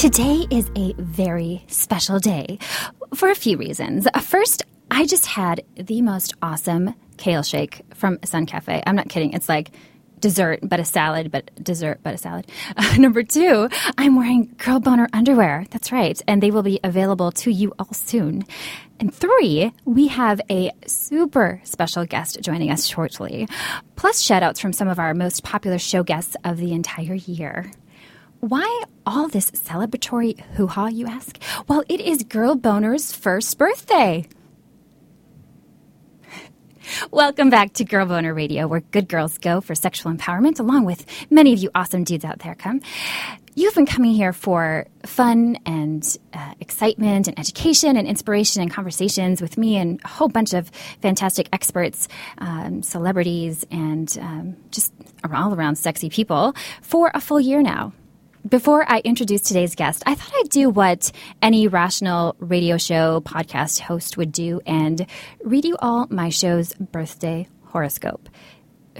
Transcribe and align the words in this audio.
Today 0.00 0.46
is 0.50 0.70
a 0.76 0.94
very 0.94 1.62
special 1.66 2.18
day 2.18 2.58
for 3.14 3.28
a 3.28 3.34
few 3.34 3.58
reasons. 3.58 4.08
First, 4.22 4.62
I 4.90 5.04
just 5.04 5.26
had 5.26 5.62
the 5.74 6.00
most 6.00 6.32
awesome 6.40 6.94
kale 7.18 7.42
shake 7.42 7.82
from 7.92 8.18
Sun 8.24 8.46
Cafe. 8.46 8.82
I'm 8.86 8.96
not 8.96 9.10
kidding. 9.10 9.34
It's 9.34 9.46
like 9.46 9.72
dessert 10.18 10.60
but 10.62 10.80
a 10.80 10.86
salad, 10.86 11.30
but 11.30 11.50
dessert 11.62 12.00
but 12.02 12.14
a 12.14 12.16
salad. 12.16 12.46
Uh, 12.78 12.96
number 12.98 13.22
two, 13.22 13.68
I'm 13.98 14.16
wearing 14.16 14.54
Girl 14.56 14.80
Boner 14.80 15.06
underwear. 15.12 15.66
That's 15.68 15.92
right. 15.92 16.18
And 16.26 16.42
they 16.42 16.50
will 16.50 16.62
be 16.62 16.80
available 16.82 17.30
to 17.32 17.50
you 17.50 17.74
all 17.78 17.92
soon. 17.92 18.46
And 19.00 19.14
three, 19.14 19.70
we 19.84 20.08
have 20.08 20.40
a 20.50 20.72
super 20.86 21.60
special 21.64 22.06
guest 22.06 22.40
joining 22.40 22.70
us 22.70 22.86
shortly, 22.86 23.48
plus 23.96 24.22
shout 24.22 24.42
outs 24.42 24.60
from 24.60 24.72
some 24.72 24.88
of 24.88 24.98
our 24.98 25.12
most 25.12 25.44
popular 25.44 25.78
show 25.78 26.02
guests 26.02 26.36
of 26.42 26.56
the 26.56 26.72
entire 26.72 27.16
year. 27.16 27.70
Why 28.40 28.84
all 29.04 29.28
this 29.28 29.50
celebratory 29.50 30.40
hoo 30.54 30.66
ha, 30.66 30.86
you 30.86 31.06
ask? 31.06 31.38
Well, 31.68 31.84
it 31.90 32.00
is 32.00 32.22
Girl 32.22 32.54
Boner's 32.54 33.12
first 33.12 33.58
birthday. 33.58 34.26
Welcome 37.10 37.50
back 37.50 37.74
to 37.74 37.84
Girl 37.84 38.06
Boner 38.06 38.32
Radio, 38.32 38.66
where 38.66 38.80
good 38.80 39.10
girls 39.10 39.36
go 39.36 39.60
for 39.60 39.74
sexual 39.74 40.10
empowerment, 40.10 40.58
along 40.58 40.86
with 40.86 41.04
many 41.30 41.52
of 41.52 41.58
you 41.58 41.70
awesome 41.74 42.02
dudes 42.02 42.24
out 42.24 42.38
there 42.38 42.54
come. 42.54 42.80
You've 43.54 43.74
been 43.74 43.84
coming 43.84 44.14
here 44.14 44.32
for 44.32 44.86
fun 45.04 45.58
and 45.66 46.02
uh, 46.32 46.54
excitement 46.60 47.28
and 47.28 47.38
education 47.38 47.98
and 47.98 48.08
inspiration 48.08 48.62
and 48.62 48.70
conversations 48.70 49.42
with 49.42 49.58
me 49.58 49.76
and 49.76 50.00
a 50.02 50.08
whole 50.08 50.28
bunch 50.28 50.54
of 50.54 50.70
fantastic 51.02 51.46
experts, 51.52 52.08
um, 52.38 52.82
celebrities, 52.82 53.66
and 53.70 54.16
um, 54.18 54.56
just 54.70 54.94
all 55.30 55.52
around 55.52 55.76
sexy 55.76 56.08
people 56.08 56.54
for 56.80 57.10
a 57.12 57.20
full 57.20 57.38
year 57.38 57.60
now. 57.60 57.92
Before 58.48 58.90
I 58.90 59.00
introduce 59.00 59.42
today's 59.42 59.74
guest, 59.74 60.02
I 60.06 60.14
thought 60.14 60.32
I'd 60.40 60.48
do 60.48 60.70
what 60.70 61.12
any 61.42 61.68
rational 61.68 62.36
radio 62.38 62.78
show 62.78 63.20
podcast 63.20 63.80
host 63.80 64.16
would 64.16 64.32
do 64.32 64.62
and 64.64 65.06
read 65.44 65.66
you 65.66 65.76
all 65.78 66.06
my 66.08 66.30
show's 66.30 66.72
birthday 66.72 67.46
horoscope. 67.66 68.30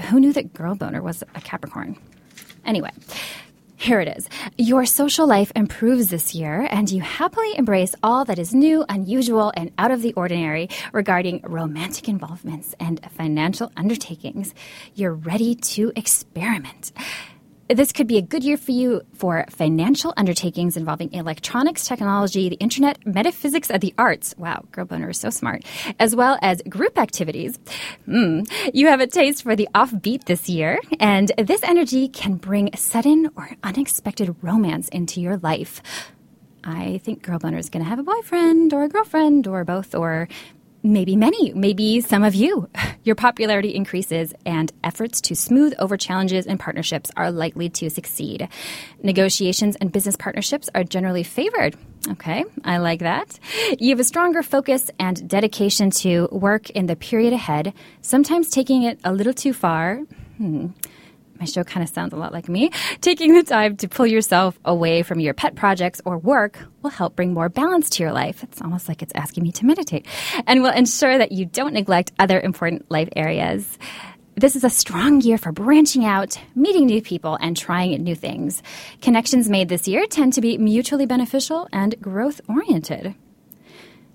Who 0.09 0.21
knew 0.21 0.35
that 0.35 0.53
Girl 0.53 0.75
Boner 0.75 1.01
was 1.01 1.23
a 1.35 1.41
Capricorn? 1.41 1.97
Anyway, 2.67 2.91
here 3.77 3.99
it 4.01 4.15
is. 4.15 4.29
Your 4.59 4.85
social 4.85 5.27
life 5.27 5.51
improves 5.57 6.09
this 6.09 6.35
year, 6.35 6.69
and 6.71 6.91
you 6.91 7.01
happily 7.01 7.57
embrace 7.57 7.95
all 8.03 8.27
that 8.27 8.39
is 8.39 8.55
new, 8.55 8.85
unusual, 8.91 9.55
and 9.57 9.73
out 9.79 9.91
of 9.91 10.03
the 10.03 10.13
ordinary 10.13 10.69
regarding 10.93 11.41
romantic 11.45 12.11
involvements 12.11 12.75
and 12.79 13.01
financial 13.13 13.73
undertakings. 13.75 14.55
You're 14.95 15.15
ready 15.15 15.55
to 15.55 15.93
experiment. 15.97 16.93
This 17.71 17.93
could 17.93 18.09
be 18.09 18.19
a 18.19 18.23
good 18.23 18.43
year 18.43 18.57
for 18.57 18.73
you 18.73 19.03
for 19.15 19.45
financial 19.49 20.13
undertakings 20.17 20.77
involving 20.77 21.13
electronics, 21.13 21.87
technology, 21.87 22.49
the 22.49 22.57
internet, 22.57 22.99
metaphysics, 23.07 23.71
and 23.71 23.81
the 23.81 23.95
arts. 23.97 24.35
Wow, 24.37 24.65
Girl 24.73 24.87
Boner 24.87 25.11
is 25.11 25.19
so 25.19 25.31
smart. 25.31 25.65
As 26.01 26.17
well 26.17 26.37
as 26.43 26.61
group 26.63 26.99
activities. 26.99 27.61
Mm. 28.09 28.51
You 28.75 28.89
have 28.89 28.99
a 28.99 29.07
taste 29.07 29.45
for 29.45 29.55
the 29.55 29.69
offbeat 29.73 30.25
this 30.25 30.49
year, 30.49 30.81
and 30.99 31.31
this 31.39 31.63
energy 31.63 32.09
can 32.09 32.35
bring 32.35 32.75
sudden 32.75 33.31
or 33.37 33.51
unexpected 33.63 34.35
romance 34.43 34.89
into 34.89 35.21
your 35.21 35.37
life. 35.37 35.81
I 36.65 36.99
think 37.05 37.23
Girl 37.23 37.39
Boner 37.39 37.59
is 37.59 37.71
going 37.71 37.85
to 37.85 37.89
have 37.89 38.01
a 38.01 38.03
boyfriend 38.03 38.75
or 38.75 38.83
a 38.83 38.89
girlfriend 38.89 39.47
or 39.47 39.65
both, 39.65 39.95
or 39.95 40.27
maybe 40.83 41.17
many, 41.17 41.53
maybe 41.53 42.01
some 42.01 42.23
of 42.23 42.35
you. 42.35 42.69
Your 43.05 43.15
popularity 43.15 43.75
increases 43.75 44.35
and 44.45 44.73
efforts 44.85 45.21
to 45.23 45.35
smooth 45.35 45.75
over 45.79 45.97
challenges 45.97 46.47
and 46.47 46.61
partnerships 46.61 47.11
are 47.17 47.31
likely 47.31 47.69
to 47.71 47.91
succeed. 47.91 48.49
Negotiations 49.03 49.77
and 49.77 49.93
business 49.93 50.17
partnerships 50.17 50.69
are 50.75 50.85
generally 50.85 51.23
favored. 51.23 51.77
Okay, 52.09 52.45
I 52.65 52.79
like 52.79 53.01
that. 53.01 53.39
You 53.79 53.91
have 53.91 54.01
a 54.01 54.05
stronger 54.05 54.43
focus 54.43 54.91
and 54.99 55.29
dedication 55.29 55.91
to 56.03 56.29
work 56.31 56.71
in 56.71 56.87
the 56.87 56.97
period 56.97 57.33
ahead, 57.33 57.75
sometimes 58.01 58.51
taking 58.51 58.83
it 58.83 58.99
a 59.05 59.13
little 59.13 59.35
too 59.35 59.53
far. 59.53 59.97
Hmm 60.39 60.69
my 61.41 61.47
show 61.47 61.65
kind 61.65 61.83
of 61.83 61.93
sounds 61.93 62.13
a 62.13 62.17
lot 62.17 62.33
like 62.33 62.49
me. 62.49 62.71
Taking 63.01 63.35
the 63.35 63.43
time 63.43 63.77
to 63.79 63.89
pull 63.89 64.07
yourself 64.07 64.59
away 64.65 65.03
from 65.03 65.19
your 65.19 65.35
pet 65.35 65.57
projects 65.57 66.01
or 66.05 66.19
work 66.19 66.59
will 66.83 66.91
help 66.91 67.17
bring 67.17 67.33
more 67.33 67.49
balance 67.49 67.89
to 67.91 68.03
your 68.03 68.13
life. 68.13 68.43
It's 68.43 68.61
almost 68.61 68.89
like 68.89 69.03
it's 69.03 69.15
asking 69.15 69.43
me 69.43 69.53
to 69.53 69.67
meditate 69.67 70.07
and 70.47 70.63
will 70.63 70.73
ensure 70.73 71.17
that 71.17 71.33
you 71.33 71.47
don't 71.47 71.73
neglect 71.73 72.13
other 72.19 72.39
important 72.39 72.91
life 72.91 73.09
areas. 73.17 73.79
This 74.37 74.55
is 74.55 74.65
a 74.65 74.71
strong 74.71 75.21
year 75.21 75.39
for 75.39 75.53
branching 75.53 76.05
out, 76.05 76.39
meeting 76.55 76.87
new 76.87 77.03
people, 77.03 77.37
and 77.41 77.57
trying 77.57 77.91
new 78.03 78.15
things. 78.15 78.63
Connections 79.03 79.51
made 79.51 79.69
this 79.69 79.89
year 79.89 80.07
tend 80.07 80.35
to 80.35 80.41
be 80.41 80.57
mutually 80.57 81.07
beneficial 81.07 81.69
and 81.73 82.01
growth 82.01 82.41
oriented 82.49 83.15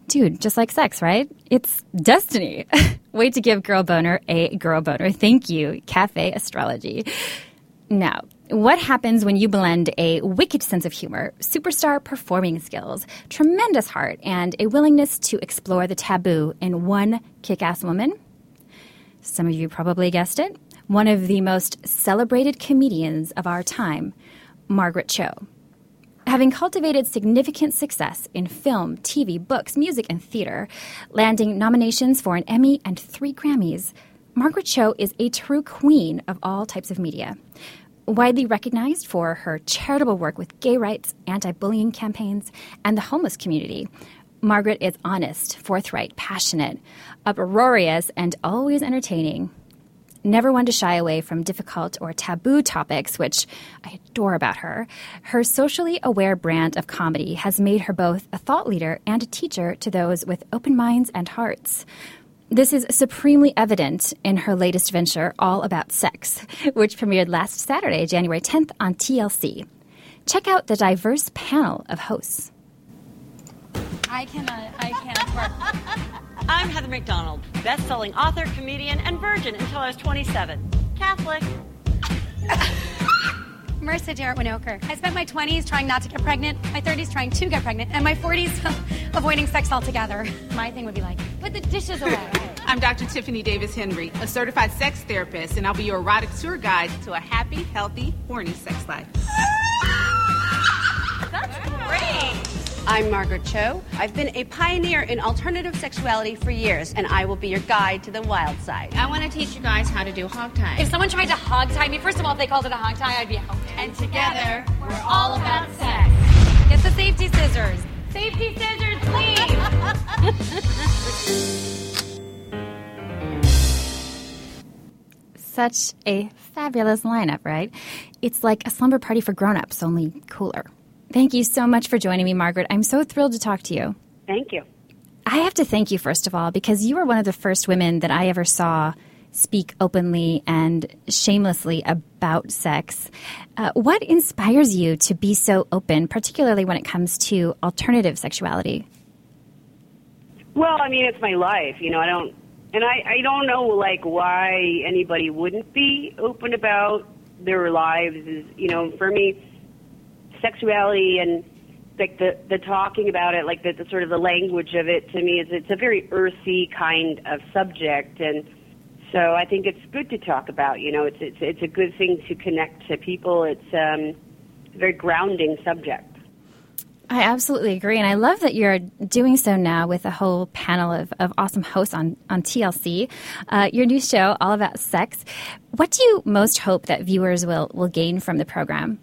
dude, 0.07 0.41
just 0.41 0.57
like 0.57 0.71
sex, 0.71 1.01
right? 1.01 1.29
It's 1.49 1.83
destiny. 1.95 2.65
Way 3.11 3.29
to 3.31 3.41
give 3.41 3.63
Girl 3.63 3.83
Boner 3.83 4.19
a 4.27 4.55
Girl 4.57 4.81
Boner. 4.81 5.11
Thank 5.11 5.49
you, 5.49 5.81
Cafe 5.85 6.31
Astrology. 6.31 7.05
Now, 7.89 8.21
what 8.49 8.79
happens 8.79 9.23
when 9.25 9.35
you 9.35 9.47
blend 9.47 9.89
a 9.97 10.21
wicked 10.21 10.61
sense 10.61 10.85
of 10.85 10.93
humor, 10.93 11.33
superstar 11.39 12.03
performing 12.03 12.59
skills, 12.59 13.07
tremendous 13.29 13.87
heart, 13.87 14.19
and 14.23 14.55
a 14.59 14.67
willingness 14.67 15.17
to 15.19 15.39
explore 15.41 15.87
the 15.87 15.95
taboo 15.95 16.53
in 16.61 16.85
one 16.85 17.19
kick 17.41 17.61
ass 17.61 17.83
woman? 17.83 18.13
Some 19.21 19.47
of 19.47 19.53
you 19.53 19.69
probably 19.69 20.11
guessed 20.11 20.39
it. 20.39 20.57
One 20.87 21.07
of 21.07 21.27
the 21.27 21.41
most 21.41 21.87
celebrated 21.87 22.59
comedians 22.59 23.31
of 23.31 23.47
our 23.47 23.63
time, 23.63 24.13
Margaret 24.67 25.07
Cho. 25.07 25.31
Having 26.27 26.51
cultivated 26.51 27.05
significant 27.05 27.73
success 27.75 28.27
in 28.33 28.47
film, 28.47 28.97
TV, 28.97 29.39
books, 29.39 29.77
music, 29.77 30.07
and 30.09 30.21
theater, 30.21 30.67
landing 31.11 31.59
nominations 31.59 32.19
for 32.19 32.35
an 32.35 32.43
Emmy 32.47 32.81
and 32.83 32.99
three 32.99 33.31
Grammys, 33.31 33.93
Margaret 34.33 34.65
Cho 34.65 34.95
is 34.97 35.13
a 35.19 35.29
true 35.29 35.61
queen 35.61 36.23
of 36.27 36.39
all 36.41 36.65
types 36.65 36.89
of 36.89 36.97
media. 36.97 37.37
Widely 38.07 38.47
recognized 38.47 39.05
for 39.05 39.35
her 39.35 39.59
charitable 39.59 40.17
work 40.17 40.39
with 40.39 40.59
gay 40.59 40.77
rights, 40.77 41.13
anti 41.27 41.51
bullying 41.51 41.91
campaigns, 41.91 42.51
and 42.83 42.97
the 42.97 43.01
homeless 43.01 43.37
community, 43.37 43.87
Margaret 44.41 44.79
is 44.81 44.97
honest, 45.05 45.57
forthright, 45.57 46.15
passionate, 46.15 46.79
uproarious, 47.25 48.09
and 48.17 48.35
always 48.43 48.81
entertaining 48.81 49.51
never 50.25 50.51
one 50.51 50.65
to 50.65 50.71
shy 50.71 50.95
away 50.95 51.21
from 51.21 51.43
difficult 51.43 51.97
or 52.01 52.11
taboo 52.11 52.61
topics, 52.61 53.19
which 53.19 53.47
I 53.83 53.99
adore 54.09 54.33
about 54.33 54.57
her. 54.57 54.87
Her 55.21 55.43
socially 55.43 55.99
aware 56.03 56.35
brand 56.35 56.75
of 56.75 56.87
comedy 56.87 57.35
has 57.35 57.59
made 57.59 57.81
her 57.81 57.93
both 57.93 58.27
a 58.33 58.37
thought 58.37 58.67
leader 58.67 58.99
and 59.05 59.23
a 59.23 59.27
teacher 59.27 59.75
to 59.75 59.91
those 59.91 60.25
with 60.25 60.43
open 60.51 60.75
minds 60.75 61.11
and 61.13 61.29
hearts. 61.29 61.85
This 62.49 62.73
is 62.73 62.85
supremely 62.89 63.53
evident 63.57 64.13
in 64.23 64.37
her 64.37 64.55
latest 64.55 64.91
venture, 64.91 65.33
All 65.39 65.63
About 65.63 65.91
Sex, 65.91 66.45
which 66.73 66.97
premiered 66.97 67.27
last 67.27 67.59
Saturday, 67.59 68.05
January 68.05 68.41
10th 68.41 68.71
on 68.79 68.95
TLC. 68.95 69.67
Check 70.25 70.47
out 70.47 70.67
the 70.67 70.75
diverse 70.75 71.31
panel 71.33 71.85
of 71.89 71.99
hosts. 71.99 72.51
I 74.09 74.25
cannot, 74.25 74.73
I 74.79 74.89
can't. 74.91 76.11
I'm 76.47 76.69
Heather 76.69 76.87
McDonald, 76.87 77.41
best-selling 77.63 78.13
author, 78.13 78.45
comedian, 78.55 78.99
and 78.99 79.19
virgin 79.19 79.55
until 79.55 79.79
I 79.79 79.87
was 79.87 79.97
27. 79.97 80.69
Catholic. 80.95 81.41
Marissa 83.81 84.15
Jarrett 84.15 84.37
Winokur. 84.37 84.83
I 84.89 84.95
spent 84.95 85.15
my 85.15 85.25
20s 85.25 85.67
trying 85.67 85.87
not 85.87 86.03
to 86.03 86.09
get 86.09 86.21
pregnant, 86.21 86.63
my 86.71 86.81
30s 86.81 87.11
trying 87.11 87.31
to 87.31 87.45
get 87.47 87.63
pregnant, 87.63 87.91
and 87.93 88.03
my 88.03 88.13
40s 88.15 89.13
avoiding 89.15 89.47
sex 89.47 89.71
altogether. 89.71 90.25
My 90.53 90.69
thing 90.69 90.85
would 90.85 90.95
be 90.95 91.01
like, 91.01 91.17
put 91.39 91.53
the 91.53 91.61
dishes 91.61 92.01
away. 92.01 92.31
I'm 92.67 92.79
Dr. 92.79 93.05
Tiffanie 93.05 93.43
Davis 93.43 93.73
Henry, 93.75 94.11
a 94.21 94.27
certified 94.27 94.71
sex 94.71 95.01
therapist, 95.03 95.57
and 95.57 95.65
I'll 95.65 95.73
be 95.73 95.83
your 95.83 95.97
erotic 95.97 96.29
tour 96.39 96.57
guide 96.57 96.91
to 97.03 97.13
a 97.13 97.19
happy, 97.19 97.63
healthy, 97.63 98.13
horny 98.27 98.53
sex 98.53 98.87
life. 98.87 99.07
That's 101.31 101.57
great. 101.57 101.64
I'm 102.87 103.09
Margaret 103.09 103.43
Cho. 103.43 103.81
I've 103.97 104.13
been 104.13 104.29
a 104.35 104.43
pioneer 104.45 105.01
in 105.01 105.19
alternative 105.19 105.75
sexuality 105.75 106.35
for 106.35 106.51
years, 106.51 106.93
and 106.93 107.07
I 107.07 107.25
will 107.25 107.35
be 107.35 107.47
your 107.47 107.61
guide 107.61 108.03
to 108.03 108.11
the 108.11 108.21
wild 108.21 108.59
side. 108.59 108.93
I 108.93 109.07
want 109.07 109.23
to 109.23 109.29
teach 109.29 109.55
you 109.55 109.61
guys 109.61 109.89
how 109.89 110.03
to 110.03 110.11
do 110.11 110.27
hog 110.27 110.53
tie. 110.53 110.77
If 110.79 110.89
someone 110.89 111.09
tried 111.09 111.25
to 111.25 111.33
hog 111.33 111.71
tie 111.71 111.87
me, 111.87 111.97
first 111.97 112.19
of 112.19 112.25
all, 112.25 112.33
if 112.33 112.37
they 112.37 112.45
called 112.45 112.67
it 112.67 112.71
a 112.71 112.75
hog 112.75 112.95
tie, 112.97 113.19
I'd 113.19 113.27
be 113.27 113.39
out. 113.39 113.57
And 113.77 113.95
together, 113.95 114.63
we're 114.79 115.01
all 115.03 115.33
about 115.35 115.67
sex. 115.71 116.11
Get 116.69 116.83
the 116.83 116.91
safety 116.91 117.27
scissors. 117.29 117.79
Safety 118.11 118.55
scissors, 118.55 118.99
please. 119.01 119.39
Such 125.37 125.93
a 126.05 126.29
fabulous 126.35 127.01
lineup, 127.01 127.39
right? 127.43 127.73
It's 128.21 128.43
like 128.43 128.67
a 128.67 128.69
slumber 128.69 128.99
party 128.99 129.21
for 129.21 129.33
grown-ups, 129.33 129.81
only 129.81 130.21
cooler. 130.29 130.65
Thank 131.15 131.33
you 131.33 131.45
so 131.45 131.65
much 131.65 131.87
for 131.87 131.97
joining 131.97 132.25
me, 132.25 132.33
Margaret. 132.33 132.67
I'm 132.69 132.83
so 132.83 133.05
thrilled 133.05 133.31
to 133.31 133.39
talk 133.39 133.61
to 133.63 133.73
you. 133.73 133.95
Thank 134.27 134.51
you. 134.51 134.63
I 135.25 135.37
have 135.37 135.53
to 135.53 135.63
thank 135.63 135.89
you, 135.89 135.97
first 135.97 136.27
of 136.27 136.35
all, 136.35 136.51
because 136.51 136.83
you 136.83 136.97
were 136.97 137.05
one 137.05 137.17
of 137.17 137.23
the 137.23 137.31
first 137.31 137.69
women 137.69 138.01
that 138.01 138.11
I 138.11 138.27
ever 138.27 138.43
saw 138.43 138.93
speak 139.31 139.75
openly 139.79 140.43
and 140.45 140.85
shamelessly 141.07 141.83
about 141.85 142.51
sex. 142.51 143.09
Uh, 143.55 143.71
what 143.75 144.03
inspires 144.03 144.75
you 144.75 144.97
to 144.97 145.15
be 145.15 145.33
so 145.33 145.69
open, 145.71 146.09
particularly 146.09 146.65
when 146.65 146.75
it 146.75 146.83
comes 146.83 147.17
to 147.29 147.55
alternative 147.63 148.19
sexuality? 148.19 148.85
Well, 150.53 150.81
I 150.81 150.89
mean, 150.89 151.05
it's 151.05 151.21
my 151.21 151.35
life. 151.35 151.77
You 151.79 151.91
know, 151.91 151.99
I 152.01 152.07
don't, 152.07 152.35
and 152.73 152.83
I, 152.83 153.03
I 153.07 153.21
don't 153.21 153.47
know, 153.47 153.63
like, 153.63 154.03
why 154.03 154.83
anybody 154.85 155.29
wouldn't 155.29 155.71
be 155.71 156.13
open 156.17 156.53
about 156.53 157.07
their 157.39 157.71
lives. 157.71 158.17
Is 158.17 158.45
you 158.57 158.67
know, 158.67 158.91
for 158.97 159.11
me, 159.11 159.41
sexuality 160.41 161.19
and 161.19 161.43
like 161.97 162.17
the 162.17 162.37
the 162.49 162.57
talking 162.57 163.09
about 163.09 163.33
it, 163.33 163.45
like 163.45 163.63
the, 163.63 163.71
the 163.71 163.89
sort 163.89 164.03
of 164.03 164.09
the 164.09 164.17
language 164.17 164.73
of 164.75 164.87
it, 164.87 165.09
to 165.11 165.21
me 165.21 165.39
is 165.39 165.47
it's 165.51 165.69
a 165.69 165.75
very 165.75 166.09
earthy 166.11 166.69
kind 166.77 167.21
of 167.25 167.39
subject, 167.53 168.19
and 168.19 168.43
so 169.11 169.33
I 169.33 169.45
think 169.45 169.65
it's 169.65 169.79
good 169.91 170.09
to 170.09 170.17
talk 170.17 170.49
about. 170.49 170.79
You 170.79 170.91
know, 170.91 171.05
it's 171.05 171.17
it's 171.19 171.37
it's 171.39 171.61
a 171.61 171.67
good 171.67 171.97
thing 171.97 172.21
to 172.27 172.35
connect 172.35 172.87
to 172.87 172.97
people. 172.97 173.43
It's 173.43 173.73
um, 173.73 174.19
a 174.73 174.77
very 174.77 174.93
grounding 174.93 175.57
subject. 175.63 176.11
I 177.09 177.21
absolutely 177.21 177.73
agree. 177.73 177.99
And 177.99 178.07
I 178.07 178.15
love 178.15 178.39
that 178.39 178.55
you're 178.55 178.79
doing 178.79 179.37
so 179.37 179.55
now 179.55 179.87
with 179.87 180.05
a 180.05 180.11
whole 180.11 180.47
panel 180.47 180.91
of, 180.91 181.13
of 181.19 181.31
awesome 181.37 181.61
hosts 181.61 181.93
on, 181.93 182.17
on 182.31 182.41
TLC, 182.41 183.11
uh, 183.49 183.69
your 183.71 183.85
new 183.85 184.01
show, 184.01 184.35
All 184.41 184.53
About 184.53 184.79
Sex. 184.79 185.23
What 185.69 185.91
do 185.91 186.03
you 186.03 186.23
most 186.25 186.57
hope 186.57 186.87
that 186.87 187.03
viewers 187.03 187.45
will, 187.45 187.69
will 187.75 187.89
gain 187.89 188.19
from 188.19 188.37
the 188.37 188.45
program? 188.45 188.99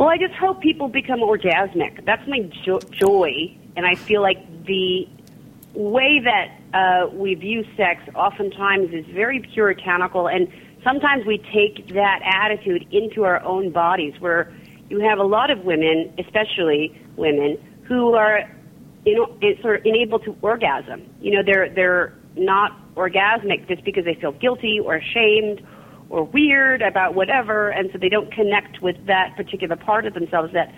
Well, 0.00 0.08
I 0.08 0.16
just 0.16 0.32
hope 0.32 0.62
people 0.62 0.88
become 0.88 1.20
orgasmic. 1.20 2.06
That's 2.06 2.26
my 2.26 2.40
jo- 2.64 2.80
joy. 2.90 3.54
And 3.76 3.84
I 3.84 3.96
feel 3.96 4.22
like 4.22 4.64
the 4.64 5.06
way 5.74 6.22
that 6.24 6.58
uh, 6.72 7.10
we 7.12 7.34
view 7.34 7.66
sex 7.76 8.00
oftentimes 8.14 8.94
is 8.94 9.04
very 9.12 9.40
puritanical. 9.40 10.26
And 10.26 10.50
sometimes 10.82 11.26
we 11.26 11.36
take 11.52 11.88
that 11.88 12.20
attitude 12.24 12.86
into 12.90 13.24
our 13.24 13.44
own 13.44 13.72
bodies 13.72 14.18
where 14.20 14.50
you 14.88 15.00
have 15.00 15.18
a 15.18 15.22
lot 15.22 15.50
of 15.50 15.66
women, 15.66 16.14
especially 16.16 16.98
women, 17.16 17.58
who 17.82 18.14
are 18.14 18.50
you 19.04 19.16
know, 19.16 19.38
sort 19.60 19.80
of 19.80 19.84
unable 19.84 20.18
to 20.20 20.34
orgasm. 20.40 21.02
You 21.20 21.32
know, 21.32 21.42
they're 21.44 21.68
they're 21.74 22.14
not 22.36 22.72
orgasmic 22.94 23.68
just 23.68 23.84
because 23.84 24.06
they 24.06 24.14
feel 24.14 24.32
guilty 24.32 24.80
or 24.82 24.94
ashamed 24.94 25.60
or 26.10 26.24
weird 26.24 26.82
about 26.82 27.14
whatever, 27.14 27.70
and 27.70 27.88
so 27.92 27.98
they 27.98 28.08
don't 28.08 28.32
connect 28.32 28.82
with 28.82 28.96
that 29.06 29.34
particular 29.36 29.76
part 29.76 30.04
of 30.04 30.12
themselves 30.12 30.52
that 30.52 30.74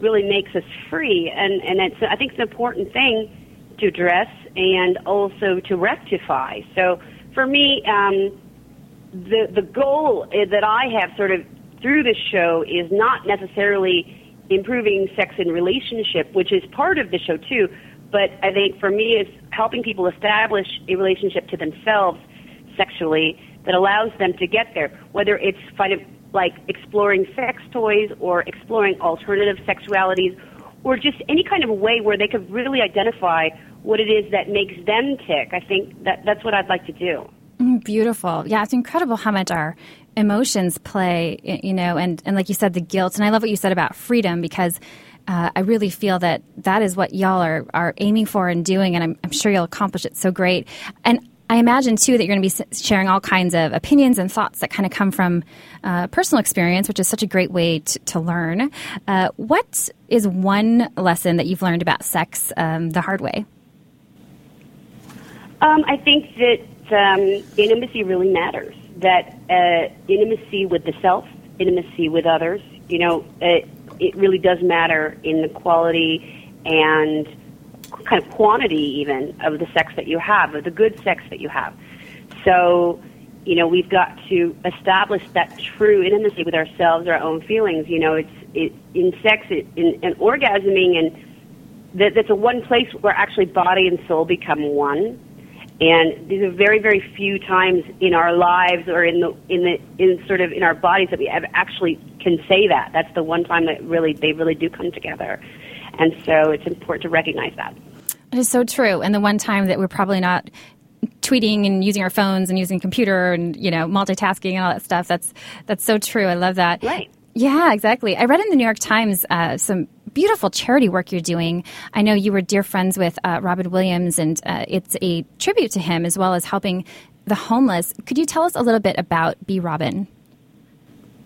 really 0.00 0.22
makes 0.22 0.54
us 0.54 0.64
free. 0.88 1.30
And 1.34 1.62
and 1.62 1.80
it's 1.80 1.96
I 2.08 2.16
think 2.16 2.32
it's 2.32 2.40
an 2.40 2.48
important 2.48 2.92
thing 2.92 3.30
to 3.78 3.86
address 3.86 4.28
and 4.56 4.96
also 5.04 5.60
to 5.60 5.76
rectify. 5.76 6.60
So 6.74 7.00
for 7.34 7.46
me, 7.46 7.82
um, 7.86 8.40
the 9.12 9.48
the 9.52 9.62
goal 9.62 10.26
that 10.30 10.64
I 10.64 10.86
have 11.00 11.10
sort 11.16 11.32
of 11.32 11.44
through 11.82 12.04
this 12.04 12.16
show 12.30 12.64
is 12.66 12.90
not 12.90 13.26
necessarily 13.26 14.22
improving 14.48 15.08
sex 15.16 15.34
and 15.38 15.52
relationship, 15.52 16.32
which 16.32 16.52
is 16.52 16.62
part 16.70 16.98
of 16.98 17.10
the 17.10 17.18
show 17.18 17.36
too, 17.36 17.68
but 18.12 18.30
I 18.42 18.52
think 18.52 18.78
for 18.78 18.90
me 18.90 19.16
it's 19.16 19.30
helping 19.50 19.82
people 19.82 20.06
establish 20.06 20.66
a 20.88 20.94
relationship 20.94 21.48
to 21.48 21.56
themselves 21.56 22.20
sexually 22.76 23.40
that 23.66 23.74
allows 23.74 24.10
them 24.18 24.32
to 24.38 24.46
get 24.46 24.68
there, 24.74 24.88
whether 25.12 25.36
it's 25.36 25.58
like 26.32 26.52
exploring 26.68 27.26
sex 27.34 27.62
toys 27.72 28.10
or 28.20 28.42
exploring 28.42 29.00
alternative 29.00 29.62
sexualities 29.66 30.38
or 30.84 30.96
just 30.96 31.16
any 31.28 31.42
kind 31.42 31.64
of 31.64 31.70
way 31.70 32.00
where 32.00 32.16
they 32.16 32.28
could 32.28 32.48
really 32.50 32.80
identify 32.80 33.48
what 33.82 34.00
it 34.00 34.04
is 34.04 34.30
that 34.32 34.48
makes 34.48 34.74
them 34.86 35.16
tick. 35.26 35.52
I 35.52 35.60
think 35.60 36.04
that 36.04 36.22
that's 36.24 36.44
what 36.44 36.54
I'd 36.54 36.68
like 36.68 36.86
to 36.86 36.92
do. 36.92 37.28
Mm, 37.58 37.82
beautiful. 37.82 38.44
Yeah, 38.46 38.62
it's 38.62 38.72
incredible 38.72 39.16
how 39.16 39.30
much 39.30 39.50
our 39.50 39.76
emotions 40.16 40.78
play, 40.78 41.38
you 41.42 41.74
know, 41.74 41.96
and, 41.96 42.22
and 42.24 42.36
like 42.36 42.48
you 42.48 42.54
said, 42.54 42.74
the 42.74 42.80
guilt. 42.80 43.16
And 43.16 43.24
I 43.24 43.30
love 43.30 43.42
what 43.42 43.50
you 43.50 43.56
said 43.56 43.72
about 43.72 43.94
freedom 43.94 44.40
because 44.40 44.78
uh, 45.28 45.50
I 45.56 45.60
really 45.60 45.90
feel 45.90 46.18
that 46.20 46.42
that 46.58 46.82
is 46.82 46.96
what 46.96 47.14
y'all 47.14 47.42
are, 47.42 47.66
are 47.74 47.94
aiming 47.98 48.26
for 48.26 48.48
and 48.48 48.64
doing, 48.64 48.94
and 48.94 49.02
I'm, 49.02 49.18
I'm 49.24 49.32
sure 49.32 49.50
you'll 49.50 49.64
accomplish 49.64 50.04
it 50.04 50.16
so 50.16 50.30
great. 50.30 50.68
And 51.04 51.28
I 51.48 51.56
imagine 51.56 51.96
too 51.96 52.18
that 52.18 52.24
you're 52.24 52.34
going 52.36 52.42
to 52.42 52.64
be 52.66 52.74
sharing 52.74 53.08
all 53.08 53.20
kinds 53.20 53.54
of 53.54 53.72
opinions 53.72 54.18
and 54.18 54.30
thoughts 54.30 54.60
that 54.60 54.70
kind 54.70 54.84
of 54.84 54.92
come 54.92 55.12
from 55.12 55.44
uh, 55.84 56.08
personal 56.08 56.40
experience, 56.40 56.88
which 56.88 56.98
is 56.98 57.06
such 57.06 57.22
a 57.22 57.26
great 57.26 57.50
way 57.50 57.80
to, 57.80 57.98
to 58.00 58.20
learn. 58.20 58.70
Uh, 59.06 59.28
what 59.36 59.88
is 60.08 60.26
one 60.26 60.90
lesson 60.96 61.36
that 61.36 61.46
you've 61.46 61.62
learned 61.62 61.82
about 61.82 62.02
sex 62.04 62.52
um, 62.56 62.90
the 62.90 63.00
hard 63.00 63.20
way? 63.20 63.44
Um, 65.60 65.84
I 65.86 65.96
think 65.96 66.36
that 66.36 66.60
um, 66.92 67.20
intimacy 67.56 68.02
really 68.02 68.28
matters. 68.28 68.74
That 68.96 69.38
uh, 69.48 69.94
intimacy 70.08 70.66
with 70.66 70.84
the 70.84 70.94
self, 71.00 71.26
intimacy 71.58 72.08
with 72.08 72.26
others, 72.26 72.60
you 72.88 72.98
know, 72.98 73.24
it, 73.40 73.68
it 74.00 74.16
really 74.16 74.38
does 74.38 74.62
matter 74.62 75.16
in 75.22 75.42
the 75.42 75.48
quality 75.48 76.52
and 76.64 77.28
kind 78.04 78.22
of 78.22 78.30
quantity 78.30 79.00
even 79.00 79.38
of 79.42 79.58
the 79.58 79.66
sex 79.72 79.92
that 79.96 80.06
you 80.06 80.18
have, 80.18 80.54
of 80.54 80.64
the 80.64 80.70
good 80.70 81.00
sex 81.02 81.22
that 81.30 81.40
you 81.40 81.48
have. 81.48 81.74
So, 82.44 83.00
you 83.44 83.54
know, 83.54 83.66
we've 83.66 83.88
got 83.88 84.18
to 84.28 84.56
establish 84.64 85.22
that 85.34 85.58
true 85.58 86.02
intimacy 86.02 86.44
with 86.44 86.54
ourselves, 86.54 87.06
our 87.08 87.18
own 87.18 87.40
feelings. 87.42 87.88
You 87.88 87.98
know, 87.98 88.14
it's 88.14 88.30
it, 88.54 88.72
in 88.94 89.12
sex, 89.22 89.46
it, 89.50 89.66
in, 89.76 89.98
in 90.02 90.14
orgasming, 90.14 90.98
and 90.98 92.00
that, 92.00 92.14
that's 92.14 92.30
a 92.30 92.34
one 92.34 92.62
place 92.62 92.92
where 93.00 93.12
actually 93.12 93.46
body 93.46 93.86
and 93.86 93.98
soul 94.08 94.24
become 94.24 94.62
one. 94.62 95.22
And 95.78 96.28
these 96.30 96.42
are 96.42 96.50
very, 96.50 96.78
very 96.78 97.00
few 97.16 97.38
times 97.38 97.84
in 98.00 98.14
our 98.14 98.34
lives 98.34 98.88
or 98.88 99.04
in 99.04 99.20
the 99.20 99.36
in 99.50 99.62
the 99.62 99.78
in 99.98 100.24
sort 100.26 100.40
of 100.40 100.50
in 100.50 100.62
our 100.62 100.74
bodies 100.74 101.10
that 101.10 101.18
we 101.18 101.28
actually 101.28 102.00
can 102.18 102.42
say 102.48 102.66
that. 102.68 102.90
That's 102.94 103.12
the 103.14 103.22
one 103.22 103.44
time 103.44 103.66
that 103.66 103.84
really 103.84 104.14
they 104.14 104.32
really 104.32 104.54
do 104.54 104.70
come 104.70 104.90
together. 104.90 105.38
And 105.98 106.14
so 106.24 106.50
it's 106.50 106.66
important 106.66 107.02
to 107.02 107.08
recognize 107.08 107.54
that. 107.56 107.76
It 108.32 108.38
is 108.38 108.48
so 108.48 108.64
true. 108.64 109.02
And 109.02 109.14
the 109.14 109.20
one 109.20 109.38
time 109.38 109.66
that 109.66 109.78
we're 109.78 109.88
probably 109.88 110.20
not 110.20 110.50
tweeting 111.20 111.66
and 111.66 111.84
using 111.84 112.02
our 112.02 112.10
phones 112.10 112.50
and 112.50 112.58
using 112.58 112.80
computer 112.80 113.32
and 113.32 113.56
you 113.56 113.70
know 113.70 113.86
multitasking 113.86 114.52
and 114.52 114.64
all 114.64 114.72
that 114.72 114.82
stuff. 114.82 115.08
That's 115.08 115.32
that's 115.66 115.84
so 115.84 115.98
true. 115.98 116.26
I 116.26 116.34
love 116.34 116.56
that. 116.56 116.82
Right. 116.82 117.10
Yeah, 117.34 117.72
exactly. 117.72 118.16
I 118.16 118.24
read 118.24 118.40
in 118.40 118.48
the 118.48 118.56
New 118.56 118.64
York 118.64 118.78
Times 118.78 119.26
uh, 119.28 119.58
some 119.58 119.88
beautiful 120.14 120.48
charity 120.48 120.88
work 120.88 121.12
you're 121.12 121.20
doing. 121.20 121.64
I 121.92 122.00
know 122.00 122.14
you 122.14 122.32
were 122.32 122.40
dear 122.40 122.62
friends 122.62 122.96
with 122.96 123.18
uh, 123.24 123.40
Robin 123.42 123.70
Williams, 123.70 124.18
and 124.18 124.40
uh, 124.46 124.64
it's 124.66 124.96
a 125.02 125.22
tribute 125.38 125.72
to 125.72 125.80
him 125.80 126.06
as 126.06 126.16
well 126.16 126.32
as 126.32 126.46
helping 126.46 126.86
the 127.26 127.34
homeless. 127.34 127.92
Could 128.06 128.16
you 128.16 128.24
tell 128.24 128.44
us 128.44 128.54
a 128.54 128.62
little 128.62 128.80
bit 128.80 128.96
about 128.98 129.36
Be 129.46 129.60
Robin? 129.60 130.08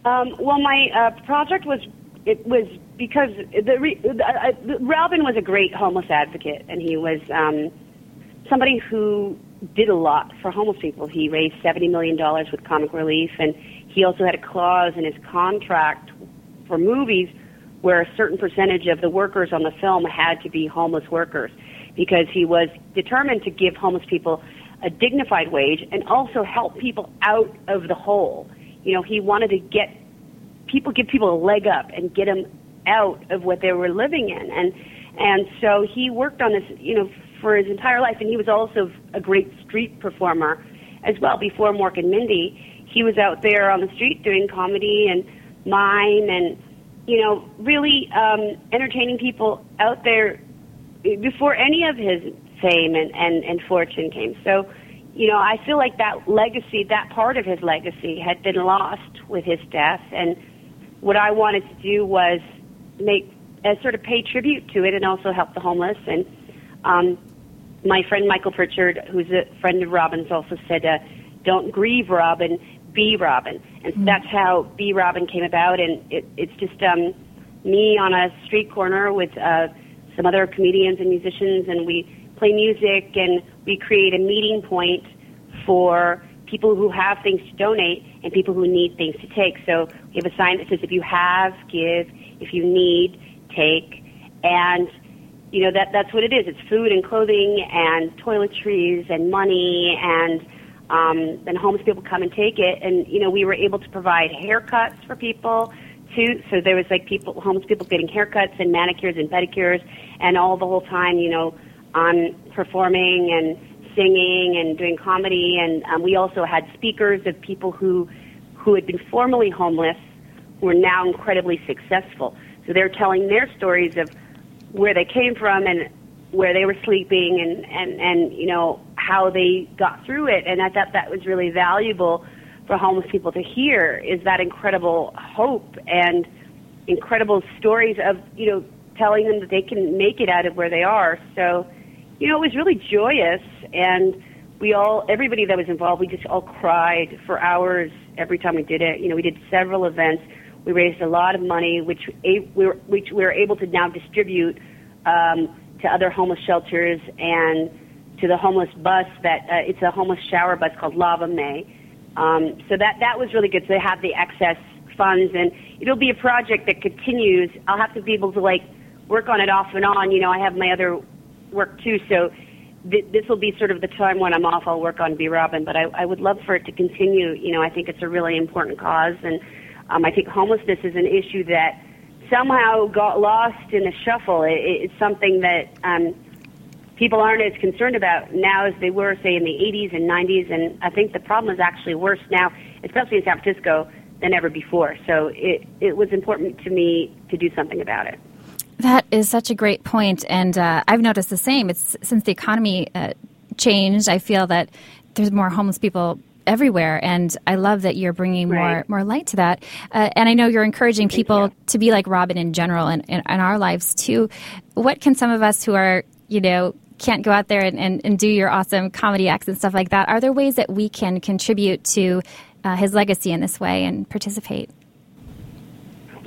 Um, 0.04 0.34
well, 0.40 0.60
my 0.60 0.88
uh, 0.92 1.24
project 1.24 1.66
was 1.66 1.80
it 2.26 2.46
was 2.46 2.66
because 2.98 3.30
the, 3.52 3.62
the, 3.62 4.24
uh, 4.24 4.78
Robin 4.80 5.22
was 5.24 5.34
a 5.36 5.42
great 5.42 5.74
homeless 5.74 6.06
advocate, 6.10 6.64
and 6.68 6.80
he 6.80 6.96
was 6.96 7.20
um, 7.32 7.70
somebody 8.48 8.78
who 8.78 9.38
did 9.74 9.88
a 9.88 9.94
lot 9.94 10.32
for 10.42 10.50
homeless 10.50 10.78
people. 10.80 11.06
He 11.06 11.28
raised 11.28 11.54
seventy 11.62 11.88
million 11.88 12.16
dollars 12.16 12.48
with 12.50 12.62
Comic 12.64 12.92
Relief, 12.92 13.30
and 13.38 13.54
he 13.88 14.04
also 14.04 14.24
had 14.24 14.34
a 14.34 14.46
clause 14.46 14.92
in 14.96 15.04
his 15.04 15.14
contract 15.30 16.10
for 16.68 16.78
movies 16.78 17.28
where 17.80 18.02
a 18.02 18.16
certain 18.16 18.36
percentage 18.36 18.86
of 18.86 19.00
the 19.00 19.08
workers 19.08 19.50
on 19.52 19.62
the 19.62 19.72
film 19.80 20.04
had 20.04 20.40
to 20.42 20.50
be 20.50 20.66
homeless 20.66 21.08
workers, 21.10 21.50
because 21.96 22.26
he 22.30 22.44
was 22.44 22.68
determined 22.94 23.42
to 23.42 23.50
give 23.50 23.74
homeless 23.74 24.04
people 24.08 24.42
a 24.82 24.90
dignified 24.90 25.50
wage 25.50 25.80
and 25.90 26.02
also 26.04 26.42
help 26.42 26.78
people 26.78 27.10
out 27.22 27.54
of 27.68 27.88
the 27.88 27.94
hole. 27.94 28.48
You 28.82 28.94
know, 28.94 29.02
he 29.02 29.20
wanted 29.20 29.48
to 29.50 29.58
get 29.58 29.88
people 30.70 30.92
give 30.92 31.08
people 31.08 31.34
a 31.34 31.40
leg 31.42 31.66
up 31.66 31.90
and 31.94 32.14
get 32.14 32.26
them 32.26 32.44
out 32.86 33.22
of 33.30 33.42
what 33.42 33.60
they 33.60 33.72
were 33.72 33.90
living 33.90 34.30
in 34.30 34.50
and 34.50 34.72
and 35.18 35.46
so 35.60 35.86
he 35.94 36.10
worked 36.10 36.40
on 36.40 36.52
this 36.52 36.64
you 36.78 36.94
know 36.94 37.10
for 37.40 37.56
his 37.56 37.66
entire 37.66 38.00
life 38.00 38.16
and 38.20 38.28
he 38.28 38.36
was 38.36 38.48
also 38.48 38.90
a 39.14 39.20
great 39.20 39.50
street 39.66 39.98
performer 40.00 40.62
as 41.04 41.18
well 41.20 41.38
before 41.38 41.72
Mork 41.72 41.98
and 41.98 42.10
Mindy 42.10 42.86
he 42.86 43.02
was 43.02 43.18
out 43.18 43.42
there 43.42 43.70
on 43.70 43.80
the 43.80 43.88
street 43.94 44.22
doing 44.22 44.48
comedy 44.48 45.06
and 45.08 45.24
mime 45.66 46.28
and 46.28 46.56
you 47.10 47.20
know, 47.20 47.44
really 47.58 48.08
um, 48.14 48.56
entertaining 48.72 49.18
people 49.18 49.64
out 49.80 50.04
there 50.04 50.40
before 51.02 51.54
any 51.54 51.84
of 51.84 51.96
his 51.96 52.22
fame 52.62 52.94
and, 52.94 53.10
and, 53.16 53.42
and 53.42 53.60
fortune 53.68 54.10
came. 54.12 54.36
So, 54.44 54.70
you 55.12 55.26
know, 55.26 55.36
I 55.36 55.56
feel 55.66 55.76
like 55.76 55.98
that 55.98 56.28
legacy, 56.28 56.86
that 56.88 57.10
part 57.10 57.36
of 57.36 57.44
his 57.44 57.58
legacy, 57.62 58.20
had 58.24 58.42
been 58.44 58.56
lost 58.56 59.28
with 59.28 59.44
his 59.44 59.58
death. 59.72 60.02
And 60.12 60.36
what 61.00 61.16
I 61.16 61.30
wanted 61.30 61.68
to 61.68 61.74
do 61.82 62.04
was 62.04 62.40
make 62.98 63.32
uh, 63.64 63.80
sort 63.82 63.94
of 63.94 64.02
pay 64.02 64.22
tribute 64.22 64.68
to 64.68 64.84
it 64.84 64.94
and 64.94 65.04
also 65.04 65.32
help 65.32 65.54
the 65.54 65.60
homeless. 65.60 65.98
And 66.06 66.26
um, 66.84 67.18
my 67.84 68.02
friend 68.08 68.26
Michael 68.28 68.52
Pritchard, 68.52 68.98
who's 69.10 69.30
a 69.30 69.48
friend 69.60 69.82
of 69.82 69.90
Robin's, 69.90 70.30
also 70.30 70.56
said, 70.68 70.84
uh, 70.84 70.98
"Don't 71.44 71.70
grieve 71.70 72.10
Robin, 72.10 72.58
be 72.92 73.16
Robin." 73.16 73.62
And 73.84 73.94
mm-hmm. 73.94 74.04
that's 74.04 74.26
how 74.26 74.70
Be 74.76 74.92
Robin 74.92 75.26
came 75.26 75.44
about. 75.44 75.80
And 75.80 76.10
it, 76.12 76.24
it's 76.36 76.52
just 76.54 76.82
um, 76.82 77.14
me 77.64 77.98
on 77.98 78.12
a 78.12 78.28
street 78.46 78.70
corner 78.70 79.12
with 79.12 79.36
uh, 79.38 79.68
some 80.16 80.26
other 80.26 80.46
comedians 80.46 81.00
and 81.00 81.08
musicians, 81.08 81.68
and 81.68 81.86
we 81.86 82.04
play 82.36 82.52
music 82.52 83.16
and 83.16 83.42
we 83.66 83.76
create 83.76 84.14
a 84.14 84.18
meeting 84.18 84.62
point 84.62 85.04
for 85.66 86.22
people 86.46 86.74
who 86.74 86.90
have 86.90 87.18
things 87.22 87.40
to 87.42 87.52
donate 87.52 88.02
and 88.22 88.32
people 88.32 88.54
who 88.54 88.66
need 88.66 88.96
things 88.96 89.16
to 89.20 89.26
take. 89.28 89.56
So 89.66 89.88
we 90.08 90.20
have 90.22 90.26
a 90.26 90.36
sign 90.36 90.58
that 90.58 90.68
says, 90.68 90.80
"If 90.82 90.92
you 90.92 91.02
have, 91.02 91.54
give. 91.70 92.10
If 92.40 92.52
you 92.52 92.64
need." 92.64 93.20
take, 93.54 94.02
and 94.42 94.88
you 95.52 95.64
know 95.64 95.72
that 95.72 95.88
that's 95.92 96.12
what 96.12 96.22
it 96.22 96.32
is. 96.32 96.46
It's 96.46 96.68
food 96.68 96.92
and 96.92 97.04
clothing 97.04 97.66
and 97.70 98.16
toiletries 98.18 99.10
and 99.10 99.30
money 99.30 99.98
and 100.00 100.46
um, 100.90 101.44
then 101.44 101.56
homeless 101.56 101.82
people 101.84 102.02
come 102.02 102.22
and 102.22 102.32
take 102.32 102.58
it. 102.58 102.78
And 102.82 103.06
you 103.08 103.20
know 103.20 103.30
we 103.30 103.44
were 103.44 103.54
able 103.54 103.78
to 103.78 103.88
provide 103.90 104.30
haircuts 104.30 105.04
for 105.06 105.16
people 105.16 105.72
too. 106.14 106.42
So 106.50 106.60
there 106.60 106.76
was 106.76 106.86
like 106.90 107.06
people, 107.06 107.40
homeless 107.40 107.66
people 107.66 107.86
getting 107.86 108.08
haircuts 108.08 108.58
and 108.58 108.72
manicures 108.72 109.16
and 109.16 109.30
pedicures, 109.30 109.82
and 110.20 110.36
all 110.36 110.56
the 110.56 110.66
whole 110.66 110.82
time, 110.82 111.18
you 111.18 111.30
know, 111.30 111.54
on 111.94 112.34
performing 112.54 113.30
and 113.32 113.69
singing 113.94 114.56
and 114.58 114.78
doing 114.78 114.96
comedy. 114.96 115.58
And 115.60 115.82
um, 115.84 116.02
we 116.02 116.16
also 116.16 116.44
had 116.44 116.64
speakers 116.74 117.20
of 117.26 117.40
people 117.40 117.72
who 117.72 118.08
who 118.54 118.74
had 118.74 118.86
been 118.86 119.00
formerly 119.10 119.50
homeless 119.50 119.96
who 120.60 120.68
are 120.68 120.74
now 120.74 121.06
incredibly 121.06 121.60
successful. 121.66 122.36
So 122.66 122.74
they're 122.74 122.90
telling 122.90 123.28
their 123.28 123.50
stories 123.56 123.96
of 123.96 124.10
where 124.72 124.92
they 124.92 125.04
came 125.04 125.34
from 125.34 125.66
and 125.66 125.88
where 126.30 126.52
they 126.52 126.64
were 126.64 126.76
sleeping 126.84 127.40
and, 127.40 127.64
and, 127.64 128.00
and, 128.00 128.32
you 128.32 128.46
know, 128.46 128.80
how 128.96 129.30
they 129.30 129.68
got 129.78 130.04
through 130.04 130.28
it. 130.28 130.44
And 130.46 130.62
I 130.62 130.68
thought 130.68 130.92
that 130.92 131.10
was 131.10 131.26
really 131.26 131.50
valuable 131.50 132.24
for 132.66 132.76
homeless 132.76 133.06
people 133.10 133.32
to 133.32 133.42
hear 133.42 133.96
is 133.96 134.22
that 134.24 134.40
incredible 134.40 135.12
hope 135.16 135.74
and 135.86 136.26
incredible 136.86 137.42
stories 137.58 137.96
of, 138.04 138.16
you 138.36 138.46
know, 138.46 138.64
telling 138.96 139.26
them 139.26 139.40
that 139.40 139.50
they 139.50 139.62
can 139.62 139.96
make 139.96 140.20
it 140.20 140.28
out 140.28 140.46
of 140.46 140.54
where 140.54 140.70
they 140.70 140.82
are. 140.82 141.18
So, 141.34 141.66
you 142.20 142.28
know, 142.28 142.36
it 142.36 142.52
was 142.52 142.54
really 142.54 142.80
joyous 142.90 143.42
and 143.72 144.22
we 144.60 144.74
all, 144.74 145.04
everybody 145.08 145.46
that 145.46 145.56
was 145.56 145.66
involved, 145.68 146.00
we 146.00 146.06
just 146.06 146.26
all 146.26 146.42
cried 146.42 147.18
for 147.26 147.40
hours 147.40 147.90
every 148.16 148.38
time 148.38 148.54
we 148.54 148.62
did 148.62 148.82
it. 148.82 149.00
You 149.00 149.08
know, 149.08 149.16
we 149.16 149.22
did 149.22 149.38
several 149.50 149.86
events 149.86 150.22
we 150.64 150.72
raised 150.72 151.00
a 151.00 151.08
lot 151.08 151.34
of 151.34 151.40
money, 151.40 151.80
which 151.80 152.00
we 152.22 152.50
were, 152.54 152.74
which 152.86 153.08
we 153.10 153.22
were 153.22 153.32
able 153.32 153.56
to 153.56 153.66
now 153.66 153.88
distribute 153.88 154.58
um, 155.06 155.56
to 155.80 155.88
other 155.88 156.10
homeless 156.10 156.38
shelters 156.46 157.00
and 157.18 157.70
to 158.20 158.28
the 158.28 158.36
homeless 158.36 158.68
bus. 158.76 159.06
That 159.22 159.40
uh, 159.50 159.68
it's 159.68 159.80
a 159.82 159.90
homeless 159.90 160.18
shower 160.30 160.56
bus 160.56 160.70
called 160.78 160.94
Lava 160.94 161.26
Mae. 161.26 161.64
Um, 162.16 162.58
so 162.68 162.76
that 162.76 162.96
that 163.00 163.18
was 163.18 163.32
really 163.32 163.48
good 163.48 163.66
to 163.68 163.78
have 163.78 164.02
the 164.02 164.14
excess 164.14 164.60
funds, 164.96 165.32
and 165.34 165.50
it'll 165.80 165.96
be 165.96 166.10
a 166.10 166.20
project 166.20 166.66
that 166.66 166.82
continues. 166.82 167.50
I'll 167.66 167.78
have 167.78 167.94
to 167.94 168.02
be 168.02 168.12
able 168.12 168.32
to 168.32 168.40
like 168.40 168.62
work 169.08 169.28
on 169.28 169.40
it 169.40 169.48
off 169.48 169.68
and 169.74 169.84
on. 169.84 170.10
You 170.10 170.20
know, 170.20 170.30
I 170.30 170.38
have 170.38 170.54
my 170.56 170.72
other 170.72 171.00
work 171.52 171.80
too, 171.82 171.98
so 172.08 172.30
th- 172.90 173.06
this 173.12 173.26
will 173.28 173.36
be 173.36 173.54
sort 173.58 173.70
of 173.70 173.80
the 173.80 173.88
time 173.88 174.18
when 174.18 174.34
I'm 174.34 174.44
off. 174.44 174.64
I'll 174.66 174.80
work 174.80 175.00
on 175.00 175.16
Be 175.16 175.28
Robin, 175.28 175.64
but 175.64 175.76
I, 175.76 175.84
I 175.94 176.04
would 176.04 176.20
love 176.20 176.38
for 176.46 176.54
it 176.54 176.64
to 176.66 176.72
continue. 176.72 177.32
You 177.32 177.52
know, 177.52 177.62
I 177.62 177.70
think 177.70 177.88
it's 177.88 178.02
a 178.02 178.08
really 178.08 178.36
important 178.36 178.78
cause, 178.78 179.16
and 179.22 179.40
um, 179.90 180.04
I 180.04 180.10
think 180.10 180.28
homelessness 180.28 180.78
is 180.84 180.94
an 180.94 181.06
issue 181.06 181.44
that 181.44 181.82
somehow 182.30 182.86
got 182.86 183.20
lost 183.20 183.72
in 183.72 183.84
the 183.84 183.92
shuffle. 184.04 184.42
It, 184.42 184.60
it's 184.60 184.98
something 184.98 185.40
that 185.40 185.68
um, 185.84 186.14
people 186.96 187.20
aren't 187.20 187.42
as 187.42 187.58
concerned 187.60 187.96
about 187.96 188.32
now 188.32 188.66
as 188.66 188.74
they 188.80 188.90
were, 188.90 189.16
say, 189.22 189.34
in 189.34 189.44
the 189.44 189.50
80s 189.50 189.94
and 189.94 190.08
90s. 190.08 190.52
And 190.52 190.82
I 190.82 190.90
think 190.90 191.12
the 191.12 191.20
problem 191.20 191.52
is 191.52 191.60
actually 191.60 191.94
worse 191.96 192.20
now, 192.30 192.52
especially 192.84 193.18
in 193.18 193.24
San 193.24 193.40
Francisco, 193.40 193.90
than 194.20 194.34
ever 194.34 194.50
before. 194.50 194.96
So 195.06 195.30
it, 195.34 195.66
it 195.80 195.96
was 195.96 196.10
important 196.12 196.58
to 196.62 196.70
me 196.70 197.16
to 197.30 197.36
do 197.36 197.50
something 197.56 197.80
about 197.80 198.06
it. 198.06 198.20
That 198.80 199.04
is 199.10 199.28
such 199.28 199.50
a 199.50 199.54
great 199.54 199.84
point, 199.84 200.24
and 200.28 200.56
uh, 200.56 200.82
I've 200.88 201.00
noticed 201.00 201.28
the 201.28 201.36
same. 201.36 201.68
It's 201.68 201.96
since 202.02 202.24
the 202.24 202.32
economy 202.32 202.88
uh, 202.94 203.12
changed. 203.58 204.08
I 204.08 204.18
feel 204.18 204.46
that 204.46 204.70
there's 205.14 205.30
more 205.30 205.50
homeless 205.50 205.78
people 205.78 206.18
everywhere. 206.46 206.98
And 207.02 207.36
I 207.46 207.56
love 207.56 207.82
that 207.82 207.96
you're 207.96 208.12
bringing 208.12 208.48
right. 208.48 208.58
more 208.58 208.84
more 208.88 209.04
light 209.04 209.28
to 209.28 209.36
that. 209.36 209.62
Uh, 209.92 210.08
and 210.16 210.28
I 210.28 210.34
know 210.34 210.46
you're 210.46 210.64
encouraging 210.64 211.08
people 211.08 211.52
to 211.66 211.78
be 211.78 211.90
like 211.90 212.06
Robin 212.06 212.38
in 212.38 212.52
general 212.52 212.86
and 212.86 213.04
in, 213.08 213.20
in, 213.20 213.40
our 213.40 213.58
lives 213.58 213.94
too. 213.94 214.28
What 214.74 215.00
can 215.00 215.14
some 215.14 215.30
of 215.30 215.42
us 215.42 215.62
who 215.62 215.74
are, 215.74 216.02
you 216.28 216.40
know, 216.40 216.74
can't 216.98 217.22
go 217.22 217.30
out 217.30 217.48
there 217.48 217.64
and, 217.64 217.78
and, 217.78 218.00
and, 218.04 218.18
do 218.18 218.28
your 218.28 218.50
awesome 218.50 218.90
comedy 218.90 219.28
acts 219.28 219.48
and 219.48 219.56
stuff 219.56 219.72
like 219.74 219.90
that, 219.90 220.08
are 220.08 220.20
there 220.20 220.32
ways 220.32 220.56
that 220.56 220.70
we 220.70 220.88
can 220.88 221.20
contribute 221.20 221.82
to 221.84 222.20
uh, 222.62 222.76
his 222.76 222.92
legacy 222.92 223.32
in 223.32 223.40
this 223.40 223.58
way 223.58 223.84
and 223.84 224.08
participate? 224.08 224.70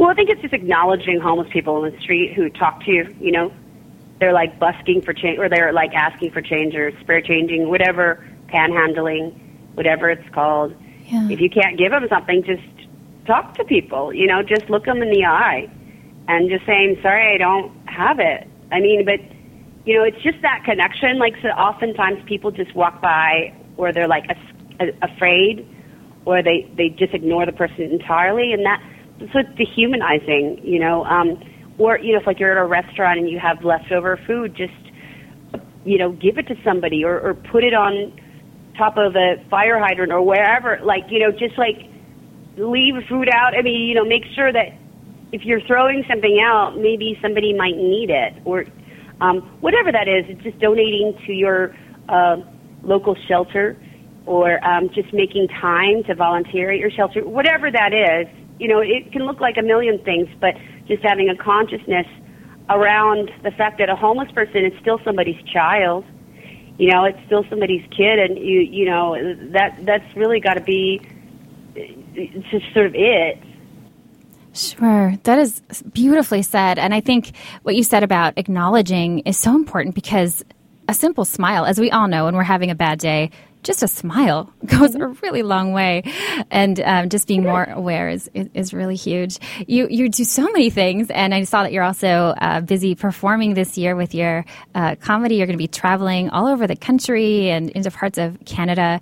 Well, 0.04 0.12
I 0.12 0.16
think 0.16 0.32
it's 0.32 0.42
just 0.42 0.54
acknowledging 0.54 1.22
homeless 1.22 1.48
people 1.50 1.86
in 1.86 1.94
the 1.94 2.02
street 2.02 2.34
who 2.34 2.50
talk 2.50 2.84
to 2.84 2.92
you, 2.92 3.16
you 3.22 3.32
know, 3.32 3.54
they're 4.20 4.34
like 4.34 4.60
busking 4.60 5.02
for 5.02 5.14
change 5.14 5.40
or 5.40 5.48
they're 5.48 5.72
like 5.72 5.94
asking 5.94 6.32
for 6.32 6.42
change 6.42 6.76
or 6.76 6.92
spare 7.00 7.22
changing, 7.22 7.70
whatever, 7.70 8.22
panhandling 8.48 9.34
whatever 9.76 10.10
it's 10.10 10.28
called. 10.36 10.76
Yeah. 11.06 11.30
If 11.30 11.40
you 11.40 11.50
can't 11.50 11.78
give 11.78 11.92
them 11.92 12.06
something, 12.10 12.44
just 12.44 12.62
talk 13.26 13.56
to 13.56 13.64
people. 13.64 14.14
You 14.14 14.28
know, 14.28 14.44
just 14.44 14.70
look 14.70 14.84
them 14.84 15.02
in 15.02 15.10
the 15.10 15.24
eye 15.24 15.72
and 16.28 16.50
just 16.50 16.66
saying, 16.66 17.00
"Sorry, 17.02 17.36
I 17.36 17.38
don't 17.38 17.72
have 17.88 18.20
it." 18.20 18.46
I 18.74 18.82
mean, 18.82 19.06
but 19.06 19.22
you 19.86 19.98
know, 19.98 20.04
it's 20.04 20.22
just 20.22 20.42
that 20.42 20.66
connection. 20.66 21.18
Like, 21.18 21.36
so 21.42 21.48
oftentimes 21.48 22.22
people 22.26 22.52
just 22.52 22.76
walk 22.76 23.02
by, 23.02 23.54
or 23.78 23.94
they're 23.94 24.10
like 24.10 24.26
a, 24.30 24.86
a, 24.86 25.14
afraid, 25.14 25.66
or 26.26 26.44
they 26.44 26.70
they 26.76 26.90
just 26.90 27.14
ignore 27.14 27.46
the 27.46 27.54
person 27.54 27.84
entirely, 27.84 28.52
and 28.52 28.66
that 28.66 28.84
so 29.20 29.40
it's 29.40 29.58
dehumanizing. 29.58 30.62
You 30.64 30.80
know, 30.80 31.06
um, 31.06 31.42
or 31.78 32.00
you 32.00 32.14
know, 32.14 32.20
if 32.20 32.28
like 32.28 32.40
you're 32.40 32.52
at 32.52 32.62
a 32.62 32.66
restaurant 32.66 33.20
and 33.20 33.30
you 33.30 33.40
have 33.40 33.64
leftover 33.64 34.20
food, 34.26 34.56
just 34.56 34.74
you 35.86 35.98
know, 35.98 36.12
give 36.12 36.38
it 36.38 36.48
to 36.48 36.56
somebody, 36.64 37.04
or, 37.04 37.20
or 37.20 37.34
put 37.34 37.64
it 37.64 37.74
on 37.74 38.20
top 38.78 38.98
of 38.98 39.16
a 39.16 39.44
fire 39.50 39.80
hydrant 39.80 40.12
or 40.12 40.22
wherever, 40.22 40.80
like, 40.84 41.04
you 41.10 41.20
know, 41.20 41.32
just 41.32 41.58
like 41.58 41.90
leave 42.58 42.96
food 43.10 43.30
out. 43.34 43.56
I 43.58 43.62
mean, 43.62 43.88
you 43.88 43.96
know, 43.96 44.06
make 44.06 44.24
sure 44.36 44.52
that 44.52 44.74
if 45.32 45.44
you're 45.44 45.62
throwing 45.62 46.04
something 46.10 46.40
out, 46.44 46.78
maybe 46.78 47.18
somebody 47.22 47.54
might 47.54 47.76
need 47.76 48.10
it 48.10 48.34
or 48.46 48.66
um, 49.22 49.42
whatever 49.62 49.92
that 49.92 50.08
is. 50.08 50.26
It's 50.28 50.44
just 50.44 50.60
donating 50.60 51.18
to 51.26 51.34
your 51.34 51.76
uh, 52.10 52.38
local 52.84 53.16
shelter 53.28 53.78
or 54.26 54.64
um, 54.66 54.90
just 54.94 55.14
making 55.14 55.48
time 55.50 56.04
to 56.06 56.16
volunteer 56.16 56.72
at 56.72 56.80
your 56.80 56.92
shelter, 56.92 57.28
whatever 57.28 57.70
that 57.72 57.94
is. 57.94 58.28
You 58.64 58.70
know, 58.70 58.80
it 58.80 59.12
can 59.12 59.24
look 59.26 59.40
like 59.40 59.58
a 59.58 59.62
million 59.62 60.00
things, 60.00 60.30
but 60.40 60.56
just 60.88 61.04
having 61.04 61.30
a 61.30 61.36
consciousness 61.36 62.08
around 62.70 63.30
the 63.44 63.52
fact 63.52 63.78
that 63.80 63.90
a 63.90 63.96
homeless 63.96 64.32
person 64.32 64.66
is 64.66 64.74
still 64.82 65.00
somebody's 65.04 65.42
child 65.44 66.06
you 66.78 66.90
know 66.90 67.04
it's 67.06 67.20
still 67.26 67.46
somebody's 67.50 67.86
kid 67.92 68.20
and 68.20 68.38
you 68.38 68.62
you 68.62 68.86
know 68.86 69.16
that 69.52 69.78
that's 69.86 70.16
really 70.16 70.40
got 70.40 70.56
to 70.56 70.62
be 70.62 71.02
just 72.50 72.66
sort 72.74 72.86
of 72.86 72.96
it 72.96 73.38
Sure. 74.56 75.16
That 75.24 75.40
is 75.40 75.64
beautifully 75.94 76.44
said. 76.44 76.78
And 76.78 76.94
I 76.94 77.00
think 77.00 77.36
what 77.64 77.76
you 77.76 77.82
said 77.82 78.04
about 78.04 78.38
acknowledging 78.38 79.20
is 79.22 79.36
so 79.36 79.56
important 79.56 79.96
because 79.96 80.46
a 80.88 80.94
simple 80.94 81.26
smile, 81.26 81.66
as 81.66 81.80
we 81.80 81.90
all 81.90 82.08
know 82.08 82.26
when 82.26 82.36
we're 82.36 82.44
having 82.44 82.70
a 82.70 82.76
bad 82.76 83.00
day, 83.00 83.32
just 83.64 83.82
a 83.82 83.88
smile 83.88 84.54
goes 84.66 84.96
a 84.96 85.08
really 85.08 85.44
long 85.44 85.74
way, 85.74 86.04
and 86.52 86.80
um, 86.82 87.10
just 87.10 87.28
being 87.28 87.44
more 87.44 87.64
aware 87.64 88.10
is, 88.10 88.30
is, 88.34 88.50
is 88.54 88.74
really 88.74 88.96
huge. 88.96 89.40
You 89.68 89.88
you 89.90 90.10
do 90.10 90.24
so 90.24 90.44
many 90.44 90.70
things, 90.70 91.10
and 91.10 91.34
I 91.34 91.44
saw 91.44 91.64
that 91.64 91.72
you're 91.72 91.84
also 91.84 92.34
uh, 92.38 92.62
busy 92.62 92.96
performing 92.96 93.54
this 93.54 93.78
year 93.78 93.96
with 93.96 94.14
your 94.14 94.46
uh, 94.76 94.96
comedy. 94.96 95.36
You're 95.36 95.48
going 95.48 95.58
to 95.58 95.64
be 95.64 95.68
traveling 95.68 96.30
all 96.30 96.48
over 96.48 96.68
the 96.68 96.76
country 96.76 97.50
and 97.50 97.70
into 97.72 97.90
parts 97.92 98.18
of 98.18 98.38
Canada. 98.46 99.00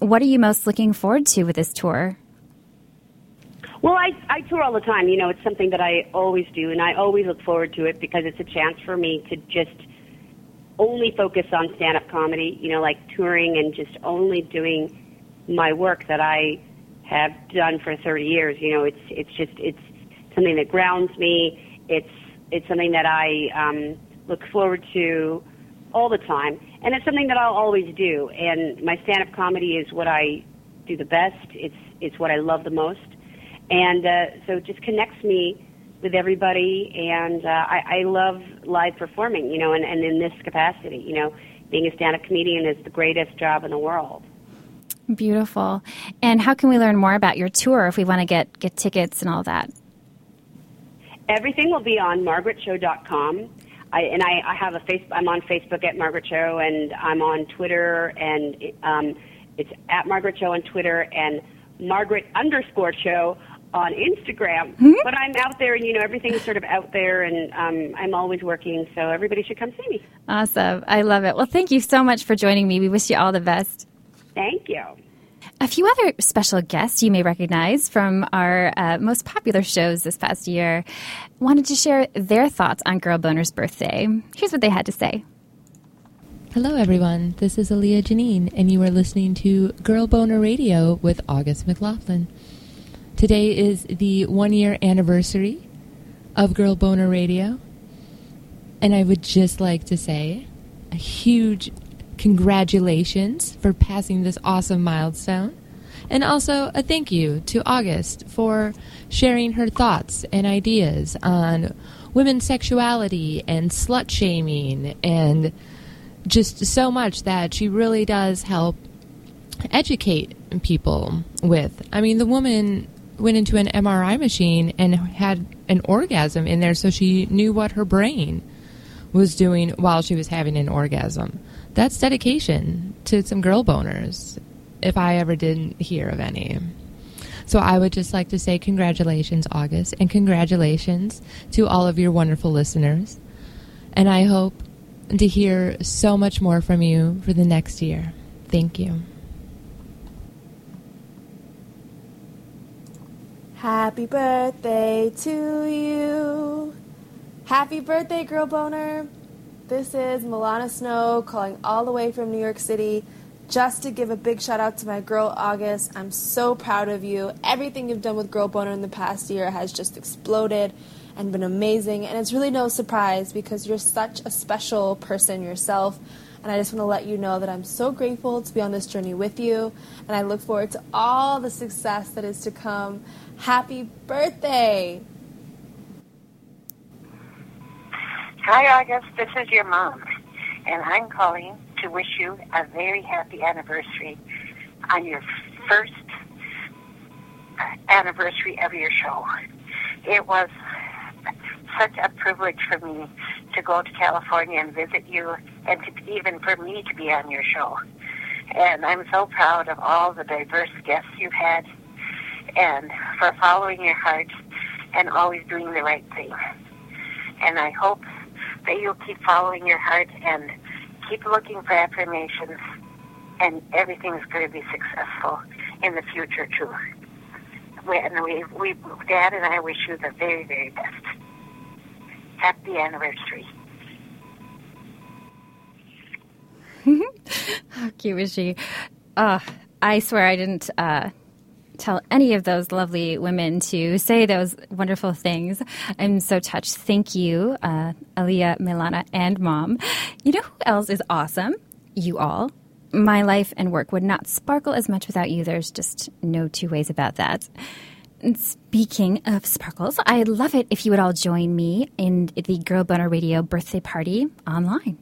What 0.00 0.22
are 0.22 0.26
you 0.26 0.38
most 0.38 0.66
looking 0.66 0.92
forward 0.92 1.26
to 1.26 1.44
with 1.44 1.56
this 1.56 1.72
tour? 1.72 2.16
Well, 3.82 3.94
I, 3.94 4.10
I 4.28 4.40
tour 4.42 4.62
all 4.62 4.72
the 4.72 4.80
time. 4.80 5.08
You 5.08 5.16
know, 5.16 5.30
it's 5.30 5.42
something 5.42 5.70
that 5.70 5.80
I 5.80 6.10
always 6.12 6.46
do, 6.54 6.70
and 6.70 6.82
I 6.82 6.94
always 6.94 7.26
look 7.26 7.40
forward 7.42 7.72
to 7.74 7.86
it 7.86 8.00
because 8.00 8.22
it's 8.24 8.40
a 8.40 8.44
chance 8.44 8.76
for 8.84 8.96
me 8.96 9.24
to 9.30 9.36
just 9.36 9.89
only 10.80 11.12
focus 11.14 11.46
on 11.52 11.68
stand 11.76 11.96
up 11.98 12.08
comedy, 12.08 12.58
you 12.60 12.70
know, 12.70 12.80
like 12.80 12.96
touring 13.14 13.58
and 13.58 13.74
just 13.74 13.96
only 14.02 14.40
doing 14.40 14.88
my 15.46 15.72
work 15.74 16.06
that 16.08 16.20
I 16.20 16.58
have 17.04 17.32
done 17.52 17.78
for 17.84 17.96
30 17.96 18.24
years. 18.24 18.56
You 18.60 18.72
know, 18.72 18.84
it's 18.84 19.04
it's 19.10 19.30
just 19.36 19.52
it's 19.58 20.34
something 20.34 20.56
that 20.56 20.68
grounds 20.70 21.16
me. 21.18 21.82
It's 21.88 22.08
it's 22.50 22.66
something 22.66 22.92
that 22.92 23.04
I 23.04 23.50
um, 23.54 24.00
look 24.26 24.40
forward 24.50 24.84
to 24.94 25.44
all 25.92 26.08
the 26.08 26.18
time, 26.18 26.58
and 26.82 26.94
it's 26.94 27.04
something 27.04 27.26
that 27.26 27.36
I'll 27.36 27.54
always 27.54 27.94
do. 27.94 28.30
And 28.30 28.82
my 28.82 28.96
stand-up 29.02 29.34
comedy 29.34 29.76
is 29.76 29.92
what 29.92 30.08
I 30.08 30.42
do 30.86 30.96
the 30.96 31.04
best. 31.04 31.46
It's 31.50 31.74
it's 32.00 32.18
what 32.18 32.30
I 32.30 32.36
love 32.36 32.64
the 32.64 32.70
most, 32.70 33.06
and 33.70 34.06
uh, 34.06 34.24
so 34.46 34.52
it 34.54 34.64
just 34.64 34.80
connects 34.80 35.22
me 35.22 35.66
with 36.02 36.14
everybody. 36.14 36.92
And 37.10 37.44
uh, 37.44 37.48
I, 37.48 38.00
I 38.00 38.02
love 38.04 38.42
live 38.64 38.96
performing, 38.96 39.50
you 39.50 39.58
know, 39.58 39.72
and, 39.72 39.84
and 39.84 40.04
in 40.04 40.18
this 40.18 40.32
capacity, 40.42 40.98
you 40.98 41.14
know, 41.14 41.34
being 41.70 41.86
a 41.86 41.94
stand-up 41.94 42.22
comedian 42.24 42.66
is 42.66 42.82
the 42.84 42.90
greatest 42.90 43.36
job 43.38 43.64
in 43.64 43.70
the 43.70 43.78
world. 43.78 44.24
Beautiful. 45.14 45.82
And 46.22 46.40
how 46.40 46.54
can 46.54 46.68
we 46.68 46.78
learn 46.78 46.96
more 46.96 47.14
about 47.14 47.36
your 47.36 47.48
tour 47.48 47.86
if 47.86 47.96
we 47.96 48.04
want 48.04 48.20
to 48.20 48.26
get 48.26 48.58
get 48.58 48.76
tickets 48.76 49.22
and 49.22 49.30
all 49.30 49.42
that? 49.42 49.70
Everything 51.28 51.70
will 51.70 51.82
be 51.82 51.98
on 51.98 52.20
margaretcho.com. 52.20 53.48
I, 53.92 54.02
and 54.02 54.22
I, 54.22 54.40
I 54.46 54.54
have 54.54 54.74
a 54.74 54.80
face. 54.80 55.02
I'm 55.10 55.28
on 55.28 55.40
Facebook 55.42 55.84
at 55.84 55.96
Margaret 55.96 56.24
Cho, 56.24 56.58
and 56.58 56.92
I'm 56.94 57.22
on 57.22 57.46
Twitter, 57.46 58.12
and 58.16 58.56
um, 58.84 59.14
it's 59.58 59.70
at 59.88 60.06
Margaret 60.06 60.36
Cho 60.36 60.52
on 60.52 60.62
Twitter, 60.62 61.08
and 61.12 61.40
Margaret 61.80 62.26
underscore 62.34 62.92
Cho 62.92 63.36
on 63.72 63.92
Instagram. 63.92 64.74
Mm-hmm. 64.74 64.92
But 65.04 65.14
I'm 65.16 65.34
out 65.36 65.58
there, 65.58 65.74
and 65.74 65.84
you 65.84 65.92
know 65.92 66.00
everything's 66.00 66.42
sort 66.42 66.56
of 66.56 66.64
out 66.64 66.92
there, 66.92 67.22
and 67.22 67.52
um, 67.52 67.94
I'm 67.96 68.14
always 68.14 68.42
working. 68.42 68.86
So 68.94 69.02
everybody 69.02 69.42
should 69.42 69.58
come 69.58 69.70
see 69.70 69.88
me. 69.88 70.02
Awesome, 70.28 70.84
I 70.86 71.02
love 71.02 71.24
it. 71.24 71.36
Well, 71.36 71.46
thank 71.46 71.70
you 71.70 71.80
so 71.80 72.02
much 72.02 72.24
for 72.24 72.34
joining 72.34 72.66
me. 72.68 72.80
We 72.80 72.88
wish 72.88 73.10
you 73.10 73.16
all 73.16 73.32
the 73.32 73.40
best. 73.40 73.86
Thank 74.34 74.68
you. 74.68 74.82
A 75.60 75.68
few 75.68 75.86
other 75.86 76.14
special 76.20 76.62
guests 76.62 77.02
you 77.02 77.10
may 77.10 77.22
recognize 77.22 77.88
from 77.88 78.26
our 78.32 78.72
uh, 78.76 78.98
most 78.98 79.24
popular 79.24 79.62
shows 79.62 80.02
this 80.02 80.16
past 80.16 80.48
year 80.48 80.84
wanted 81.38 81.66
to 81.66 81.74
share 81.74 82.06
their 82.14 82.48
thoughts 82.48 82.82
on 82.86 82.98
Girl 82.98 83.18
Boner's 83.18 83.50
birthday. 83.50 84.06
Here's 84.36 84.52
what 84.52 84.60
they 84.60 84.68
had 84.68 84.86
to 84.86 84.92
say. 84.92 85.24
Hello, 86.52 86.74
everyone. 86.74 87.34
This 87.38 87.58
is 87.58 87.70
Alia 87.70 88.02
Janine, 88.02 88.52
and 88.56 88.72
you 88.72 88.82
are 88.82 88.90
listening 88.90 89.34
to 89.34 89.72
Girl 89.84 90.06
Boner 90.06 90.40
Radio 90.40 90.94
with 90.94 91.20
August 91.28 91.66
McLaughlin. 91.66 92.26
Today 93.20 93.54
is 93.54 93.84
the 93.84 94.24
one 94.24 94.54
year 94.54 94.78
anniversary 94.80 95.68
of 96.34 96.54
Girl 96.54 96.74
Boner 96.74 97.06
Radio, 97.06 97.60
and 98.80 98.94
I 98.94 99.02
would 99.02 99.22
just 99.22 99.60
like 99.60 99.84
to 99.84 99.98
say 99.98 100.46
a 100.90 100.94
huge 100.94 101.70
congratulations 102.16 103.58
for 103.60 103.74
passing 103.74 104.22
this 104.22 104.38
awesome 104.42 104.82
milestone. 104.82 105.54
And 106.08 106.24
also 106.24 106.70
a 106.74 106.82
thank 106.82 107.12
you 107.12 107.40
to 107.40 107.62
August 107.66 108.26
for 108.26 108.72
sharing 109.10 109.52
her 109.52 109.68
thoughts 109.68 110.24
and 110.32 110.46
ideas 110.46 111.14
on 111.22 111.76
women's 112.14 112.46
sexuality 112.46 113.44
and 113.46 113.70
slut 113.70 114.10
shaming 114.10 114.96
and 115.04 115.52
just 116.26 116.64
so 116.64 116.90
much 116.90 117.24
that 117.24 117.52
she 117.52 117.68
really 117.68 118.06
does 118.06 118.44
help 118.44 118.76
educate 119.70 120.34
people 120.62 121.22
with. 121.42 121.86
I 121.92 122.00
mean, 122.00 122.16
the 122.16 122.24
woman 122.24 122.88
went 123.20 123.36
into 123.36 123.56
an 123.56 123.66
MRI 123.68 124.18
machine 124.18 124.72
and 124.78 124.94
had 124.94 125.46
an 125.68 125.80
orgasm 125.84 126.46
in 126.46 126.60
there 126.60 126.74
so 126.74 126.90
she 126.90 127.26
knew 127.26 127.52
what 127.52 127.72
her 127.72 127.84
brain 127.84 128.42
was 129.12 129.36
doing 129.36 129.70
while 129.70 130.02
she 130.02 130.14
was 130.14 130.28
having 130.28 130.56
an 130.56 130.68
orgasm 130.68 131.40
that's 131.74 131.98
dedication 131.98 132.94
to 133.04 133.22
some 133.22 133.40
girl 133.40 133.64
boners, 133.64 134.38
if 134.82 134.96
I 134.96 135.16
ever 135.16 135.36
didn't 135.36 135.80
hear 135.80 136.08
of 136.08 136.20
any. 136.20 136.58
So 137.46 137.58
I 137.58 137.78
would 137.78 137.92
just 137.92 138.12
like 138.12 138.28
to 138.28 138.38
say 138.38 138.58
congratulations, 138.58 139.46
August, 139.50 139.94
and 139.98 140.08
congratulations 140.08 141.20
to 141.52 141.66
all 141.66 141.86
of 141.86 141.98
your 141.98 142.12
wonderful 142.12 142.50
listeners. 142.50 143.18
And 143.92 144.08
I 144.08 144.24
hope 144.24 144.54
to 145.08 145.26
hear 145.26 145.76
so 145.82 146.16
much 146.16 146.40
more 146.40 146.60
from 146.60 146.82
you 146.82 147.20
for 147.24 147.32
the 147.32 147.44
next 147.44 147.82
year. 147.82 148.12
Thank 148.48 148.78
you. 148.78 149.02
Happy 153.60 154.06
birthday 154.06 155.12
to 155.18 155.66
you. 155.66 156.74
Happy 157.44 157.80
birthday, 157.80 158.24
girl 158.24 158.46
boner. 158.46 159.06
This 159.68 159.88
is 159.88 160.24
Milana 160.24 160.70
Snow 160.70 161.20
calling 161.20 161.58
all 161.62 161.84
the 161.84 161.92
way 161.92 162.10
from 162.10 162.32
New 162.32 162.38
York 162.38 162.58
City 162.58 163.04
just 163.50 163.82
to 163.82 163.90
give 163.90 164.08
a 164.08 164.16
big 164.16 164.40
shout 164.40 164.60
out 164.60 164.78
to 164.78 164.86
my 164.86 165.02
girl 165.02 165.34
August. 165.36 165.92
I'm 165.94 166.10
so 166.10 166.54
proud 166.54 166.88
of 166.88 167.04
you. 167.04 167.32
Everything 167.44 167.90
you've 167.90 168.00
done 168.00 168.16
with 168.16 168.30
Girl 168.30 168.48
Boner 168.48 168.70
in 168.70 168.80
the 168.80 168.88
past 168.88 169.28
year 169.28 169.50
has 169.50 169.74
just 169.74 169.98
exploded 169.98 170.72
and 171.14 171.30
been 171.30 171.42
amazing. 171.42 172.06
And 172.06 172.16
it's 172.16 172.32
really 172.32 172.50
no 172.50 172.68
surprise 172.68 173.30
because 173.30 173.66
you're 173.66 173.76
such 173.76 174.20
a 174.24 174.30
special 174.30 174.96
person 174.96 175.42
yourself. 175.42 175.98
And 176.42 176.50
I 176.50 176.58
just 176.58 176.72
want 176.72 176.80
to 176.80 176.86
let 176.86 177.06
you 177.06 177.18
know 177.18 177.38
that 177.38 177.48
I'm 177.48 177.64
so 177.64 177.92
grateful 177.92 178.40
to 178.40 178.54
be 178.54 178.60
on 178.60 178.72
this 178.72 178.86
journey 178.86 179.14
with 179.14 179.38
you. 179.38 179.72
And 180.08 180.16
I 180.16 180.22
look 180.22 180.40
forward 180.40 180.70
to 180.72 180.82
all 180.94 181.38
the 181.40 181.50
success 181.50 182.10
that 182.10 182.24
is 182.24 182.40
to 182.42 182.50
come. 182.50 183.04
Happy 183.38 183.84
birthday! 184.06 185.02
Hi, 188.44 188.80
August. 188.80 189.06
This 189.16 189.28
is 189.40 189.50
your 189.50 189.64
mom, 189.64 190.02
and 190.66 190.82
I'm 190.82 191.08
calling 191.08 191.56
to 191.82 191.88
wish 191.88 192.18
you 192.18 192.38
a 192.54 192.64
very 192.64 193.02
happy 193.02 193.42
anniversary 193.42 194.18
on 194.90 195.04
your 195.04 195.22
first 195.68 195.92
uh, 197.58 197.62
anniversary 197.90 198.58
of 198.62 198.72
your 198.72 198.90
show. 198.90 199.24
It 200.04 200.26
was 200.26 200.48
such 201.78 201.92
a 202.02 202.08
privilege 202.10 202.58
for 202.70 202.78
me 202.86 203.06
to 203.54 203.62
go 203.62 203.82
to 203.82 203.90
California 203.92 204.60
and 204.60 204.74
visit 204.74 205.06
you, 205.06 205.34
and 205.66 205.80
to, 205.84 206.12
even 206.12 206.40
for 206.40 206.56
me 206.56 206.82
to 206.88 206.94
be 206.94 207.10
on 207.10 207.30
your 207.30 207.44
show. 207.44 207.76
And 208.54 208.84
I'm 208.84 209.04
so 209.12 209.26
proud 209.26 209.68
of 209.68 209.78
all 209.78 210.12
the 210.12 210.24
diverse 210.24 210.70
guests 210.84 211.10
you've 211.18 211.32
had, 211.32 211.64
and 212.56 212.90
for 213.18 213.34
following 213.40 213.84
your 213.84 213.94
heart 213.94 214.28
and 214.94 215.08
always 215.08 215.42
doing 215.48 215.72
the 215.72 215.82
right 215.82 216.04
thing. 216.14 216.32
And 217.42 217.58
I 217.58 217.70
hope 217.70 218.00
that 218.66 218.80
you'll 218.80 218.94
keep 219.06 219.22
following 219.22 219.66
your 219.66 219.78
heart 219.78 220.08
and 220.24 220.50
keep 221.08 221.24
looking 221.24 221.62
for 221.62 221.72
affirmations, 221.72 222.58
and 223.40 223.62
everything's 223.72 224.24
going 224.26 224.46
to 224.46 224.52
be 224.52 224.62
successful 224.70 225.40
in 225.82 225.94
the 225.94 226.02
future 226.12 226.46
too. 226.58 226.68
And 227.88 228.22
we, 228.22 228.44
we, 228.58 228.74
Dad 229.08 229.32
and 229.32 229.44
I 229.44 229.60
wish 229.60 229.76
you 229.88 229.96
the 229.96 230.10
very, 230.18 230.44
very 230.44 230.70
best. 230.70 231.19
Happy 232.40 232.76
anniversary. 232.76 233.46
How 237.68 237.90
cute 237.98 238.16
was 238.16 238.32
she? 238.32 238.56
Uh, 239.16 239.40
I 239.82 239.98
swear 239.98 240.26
I 240.26 240.36
didn't 240.36 240.70
uh, 240.78 241.10
tell 241.76 242.00
any 242.10 242.32
of 242.34 242.44
those 242.44 242.72
lovely 242.72 243.18
women 243.18 243.60
to 243.60 243.98
say 243.98 244.24
those 244.24 244.56
wonderful 244.70 245.12
things. 245.12 245.62
I'm 245.98 246.20
so 246.20 246.40
touched. 246.40 246.76
Thank 246.76 247.14
you, 247.14 247.56
uh, 247.62 247.92
Milana, 248.16 249.06
and 249.12 249.38
Mom. 249.38 249.78
You 250.24 250.32
know 250.32 250.42
who 250.42 250.52
else 250.64 250.88
is 250.88 251.02
awesome? 251.10 251.54
You 251.94 252.18
all. 252.18 252.50
My 252.92 253.22
life 253.22 253.52
and 253.56 253.70
work 253.70 253.92
would 253.92 254.02
not 254.02 254.26
sparkle 254.26 254.72
as 254.72 254.88
much 254.88 255.06
without 255.06 255.30
you. 255.30 255.44
There's 255.44 255.70
just 255.70 256.08
no 256.22 256.48
two 256.48 256.68
ways 256.68 256.90
about 256.90 257.16
that. 257.16 257.48
Speaking 258.36 259.22
of 259.24 259.46
sparkles, 259.46 259.98
I'd 260.04 260.28
love 260.28 260.54
it 260.54 260.66
if 260.68 260.84
you 260.84 260.92
would 260.92 260.98
all 260.98 261.14
join 261.14 261.56
me 261.56 261.88
in 261.96 262.26
the 262.26 262.58
Girl 262.58 262.84
Boner 262.84 263.08
Radio 263.08 263.40
birthday 263.40 263.80
party 263.80 264.26
online. 264.46 264.98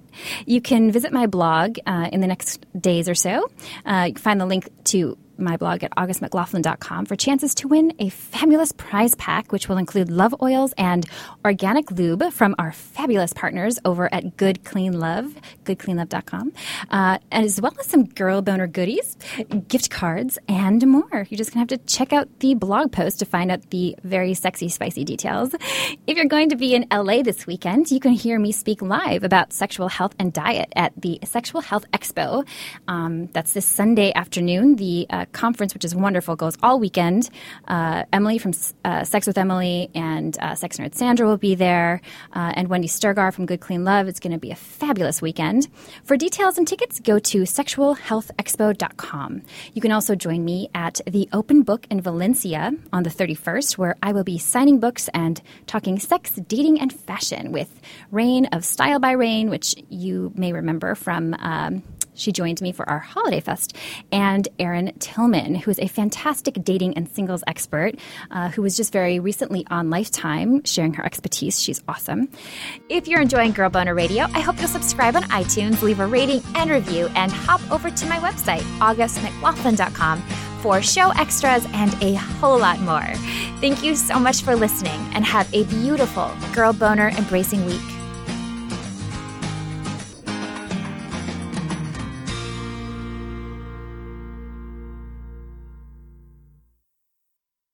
You 0.46 0.61
can 0.61 0.92
visit 0.92 1.12
my 1.12 1.26
blog 1.26 1.78
uh, 1.85 2.09
in 2.12 2.20
the 2.20 2.28
next 2.28 2.64
days 2.81 3.09
or 3.09 3.16
so. 3.16 3.50
Uh, 3.85 4.04
you 4.07 4.14
can 4.14 4.22
find 4.22 4.40
the 4.40 4.46
link 4.46 4.70
to 4.85 5.18
my 5.38 5.57
blog 5.57 5.85
at 5.85 5.94
augustmclaughlin.com 5.96 7.07
for 7.07 7.16
chances 7.16 7.55
to 7.57 7.68
win 7.68 7.92
a 7.98 8.09
fabulous 8.09 8.72
prize 8.72 9.14
pack, 9.14 9.53
which 9.53 9.68
will 9.68 9.77
include 9.77 10.11
love 10.11 10.35
oils 10.42 10.72
and 10.79 11.07
organic 11.44 11.90
lube 11.90 12.33
from 12.33 12.55
our 12.59 12.72
fabulous 12.72 13.33
partners 13.33 13.79
over 13.85 14.12
at 14.12 14.37
Good 14.37 14.64
Clean 14.64 14.98
Love, 14.98 15.35
goodcleanlove.com, 15.64 16.53
uh, 16.90 17.18
as 17.33 17.61
well 17.61 17.74
as 17.79 17.87
some 17.87 18.05
girl 18.05 18.42
boner 18.42 18.66
goodies, 18.66 19.16
gift 19.68 19.90
cards, 19.90 20.38
and 20.48 20.87
more. 20.87 21.27
You're 21.29 21.38
just 21.38 21.53
going 21.53 21.66
to 21.66 21.74
have 21.74 21.81
to 21.81 21.87
check 21.87 22.12
out 22.12 22.29
the 22.40 22.55
blog 22.55 22.92
post 22.92 23.18
to 23.20 23.24
find 23.24 23.51
out 23.51 23.70
the 23.70 23.96
very 24.03 24.35
sexy, 24.35 24.68
spicy 24.68 25.05
details. 25.05 25.55
If 26.07 26.16
you're 26.16 26.27
going 26.27 26.51
to 26.51 26.57
be 26.57 26.74
in 26.74 26.87
LA 26.92 27.22
this 27.22 27.46
weekend, 27.46 27.90
you 27.90 28.01
can 28.01 28.12
hear 28.12 28.38
me 28.38 28.53
speak 28.53 28.83
live 28.83 29.24
about 29.24 29.53
sexual 29.53 29.88
health 29.88 30.14
and 30.18 30.33
diet 30.33 30.72
at 30.77 30.92
the 31.01 31.18
Sexual 31.24 31.61
Health 31.61 31.85
Expo. 31.92 32.46
Um, 32.87 33.27
that's 33.29 33.53
this 33.53 33.66
Sunday 33.66 34.12
afternoon. 34.14 34.77
The 34.77 35.07
uh, 35.11 35.27
conference, 35.33 35.75
which 35.75 35.85
is 35.85 35.95
wonderful, 35.95 36.37
goes 36.37 36.57
all 36.62 36.81
weekend. 36.81 37.31
Uh, 37.67 38.05
Emily 38.12 38.38
from 38.38 38.53
uh, 38.85 39.05
Sex 39.05 39.27
with 39.27 39.38
Emily 39.38 39.91
and 39.95 40.37
uh, 40.41 40.55
Sex 40.55 40.79
Nerd 40.79 40.95
Sandra 40.95 41.27
will 41.27 41.37
be 41.37 41.55
there, 41.55 42.01
uh, 42.33 42.53
and 42.55 42.69
Wendy 42.69 42.88
Strgar 42.88 43.33
from 43.33 43.47
Good 43.47 43.61
Clean 43.61 43.85
Love. 43.85 44.09
It's 44.09 44.21
going 44.21 44.33
to 44.33 44.38
be 44.38 44.51
a 44.51 44.57
fabulous 44.57 45.23
weekend. 45.23 45.69
For 46.05 46.17
details 46.17 46.59
and 46.59 46.67
tickets, 46.67 47.01
go 47.01 47.19
to 47.19 47.43
sexualhealthexpo.com. 47.43 49.43
You 49.75 49.83
can 49.83 49.93
also 49.93 50.14
join 50.14 50.45
me 50.45 50.71
at 50.75 51.01
the 51.07 51.29
Open 51.33 51.62
Book 51.62 51.87
in 51.91 52.01
Valencia 52.01 52.73
on 52.93 53.03
the 53.03 53.11
31st, 53.11 53.79
where 53.79 53.97
I 54.03 54.12
will 54.12 54.25
be 54.25 54.38
signing 54.38 54.81
books 54.81 55.09
and 55.14 55.41
talking 55.67 55.99
sex, 55.99 56.33
dating, 56.49 56.81
and 56.81 56.93
fashion 56.93 57.53
with 57.53 57.81
Rain 58.11 58.47
of 58.47 58.64
Style 58.64 58.99
by 58.99 59.12
Rain, 59.12 59.51
which 59.51 59.75
you 59.88 60.33
may 60.35 60.53
remember 60.53 60.95
from. 60.95 61.35
Um, 61.35 61.83
she 62.18 62.33
joined 62.33 62.61
me 62.61 62.72
for 62.72 62.88
our 62.88 62.98
Holiday 62.98 63.40
Fest, 63.40 63.76
and 64.12 64.46
Erin 64.59 64.92
Tillman, 64.98 65.54
who 65.54 65.70
is 65.70 65.78
a 65.78 65.88
fantastic 65.88 66.62
dating 66.62 66.94
and 66.94 67.09
singles 67.09 67.42
expert, 67.46 67.94
uh, 68.31 68.48
who 68.50 68.62
was 68.62 68.76
just 68.76 68.92
very 68.92 69.18
recently 69.20 69.66
on 69.70 69.90
Lifetime 69.90 70.62
sharing 70.64 70.94
her 70.94 71.04
expertise. 71.04 71.61
She's 71.61 71.83
awesome. 71.88 72.28
If 72.88 73.09
you're 73.09 73.22
enjoying 73.22 73.52
Girl 73.52 73.70
Boner 73.70 73.94
Radio, 73.94 74.24
I 74.35 74.40
hope 74.40 74.59
you'll 74.59 74.68
subscribe 74.68 75.16
on 75.16 75.22
iTunes, 75.24 75.83
leave 75.83 76.00
a 76.00 76.07
rating 76.07 76.42
and 76.54 76.70
review, 76.70 77.09
and 77.14 77.33
hop 77.33 77.61
over 77.70 77.90
to 77.90 78.07
my 78.07 78.18
website, 78.18 78.62
augustmclaughlin.com 78.81 80.22
for 80.61 80.83
show 80.83 81.11
extras 81.11 81.66
and 81.72 81.94
a 82.02 82.14
whole 82.14 82.59
lot 82.59 82.81
more. 82.81 83.07
Thank 83.61 83.83
you 83.83 83.94
so 83.94 84.18
much 84.18 84.42
for 84.42 84.57
listening 84.57 85.00
and 85.14 85.24
have 85.24 85.52
a 85.54 85.64
beautiful 85.64 86.33
Girl 86.52 86.72
Boner 86.72 87.09
embracing 87.11 87.64
week. 87.64 87.98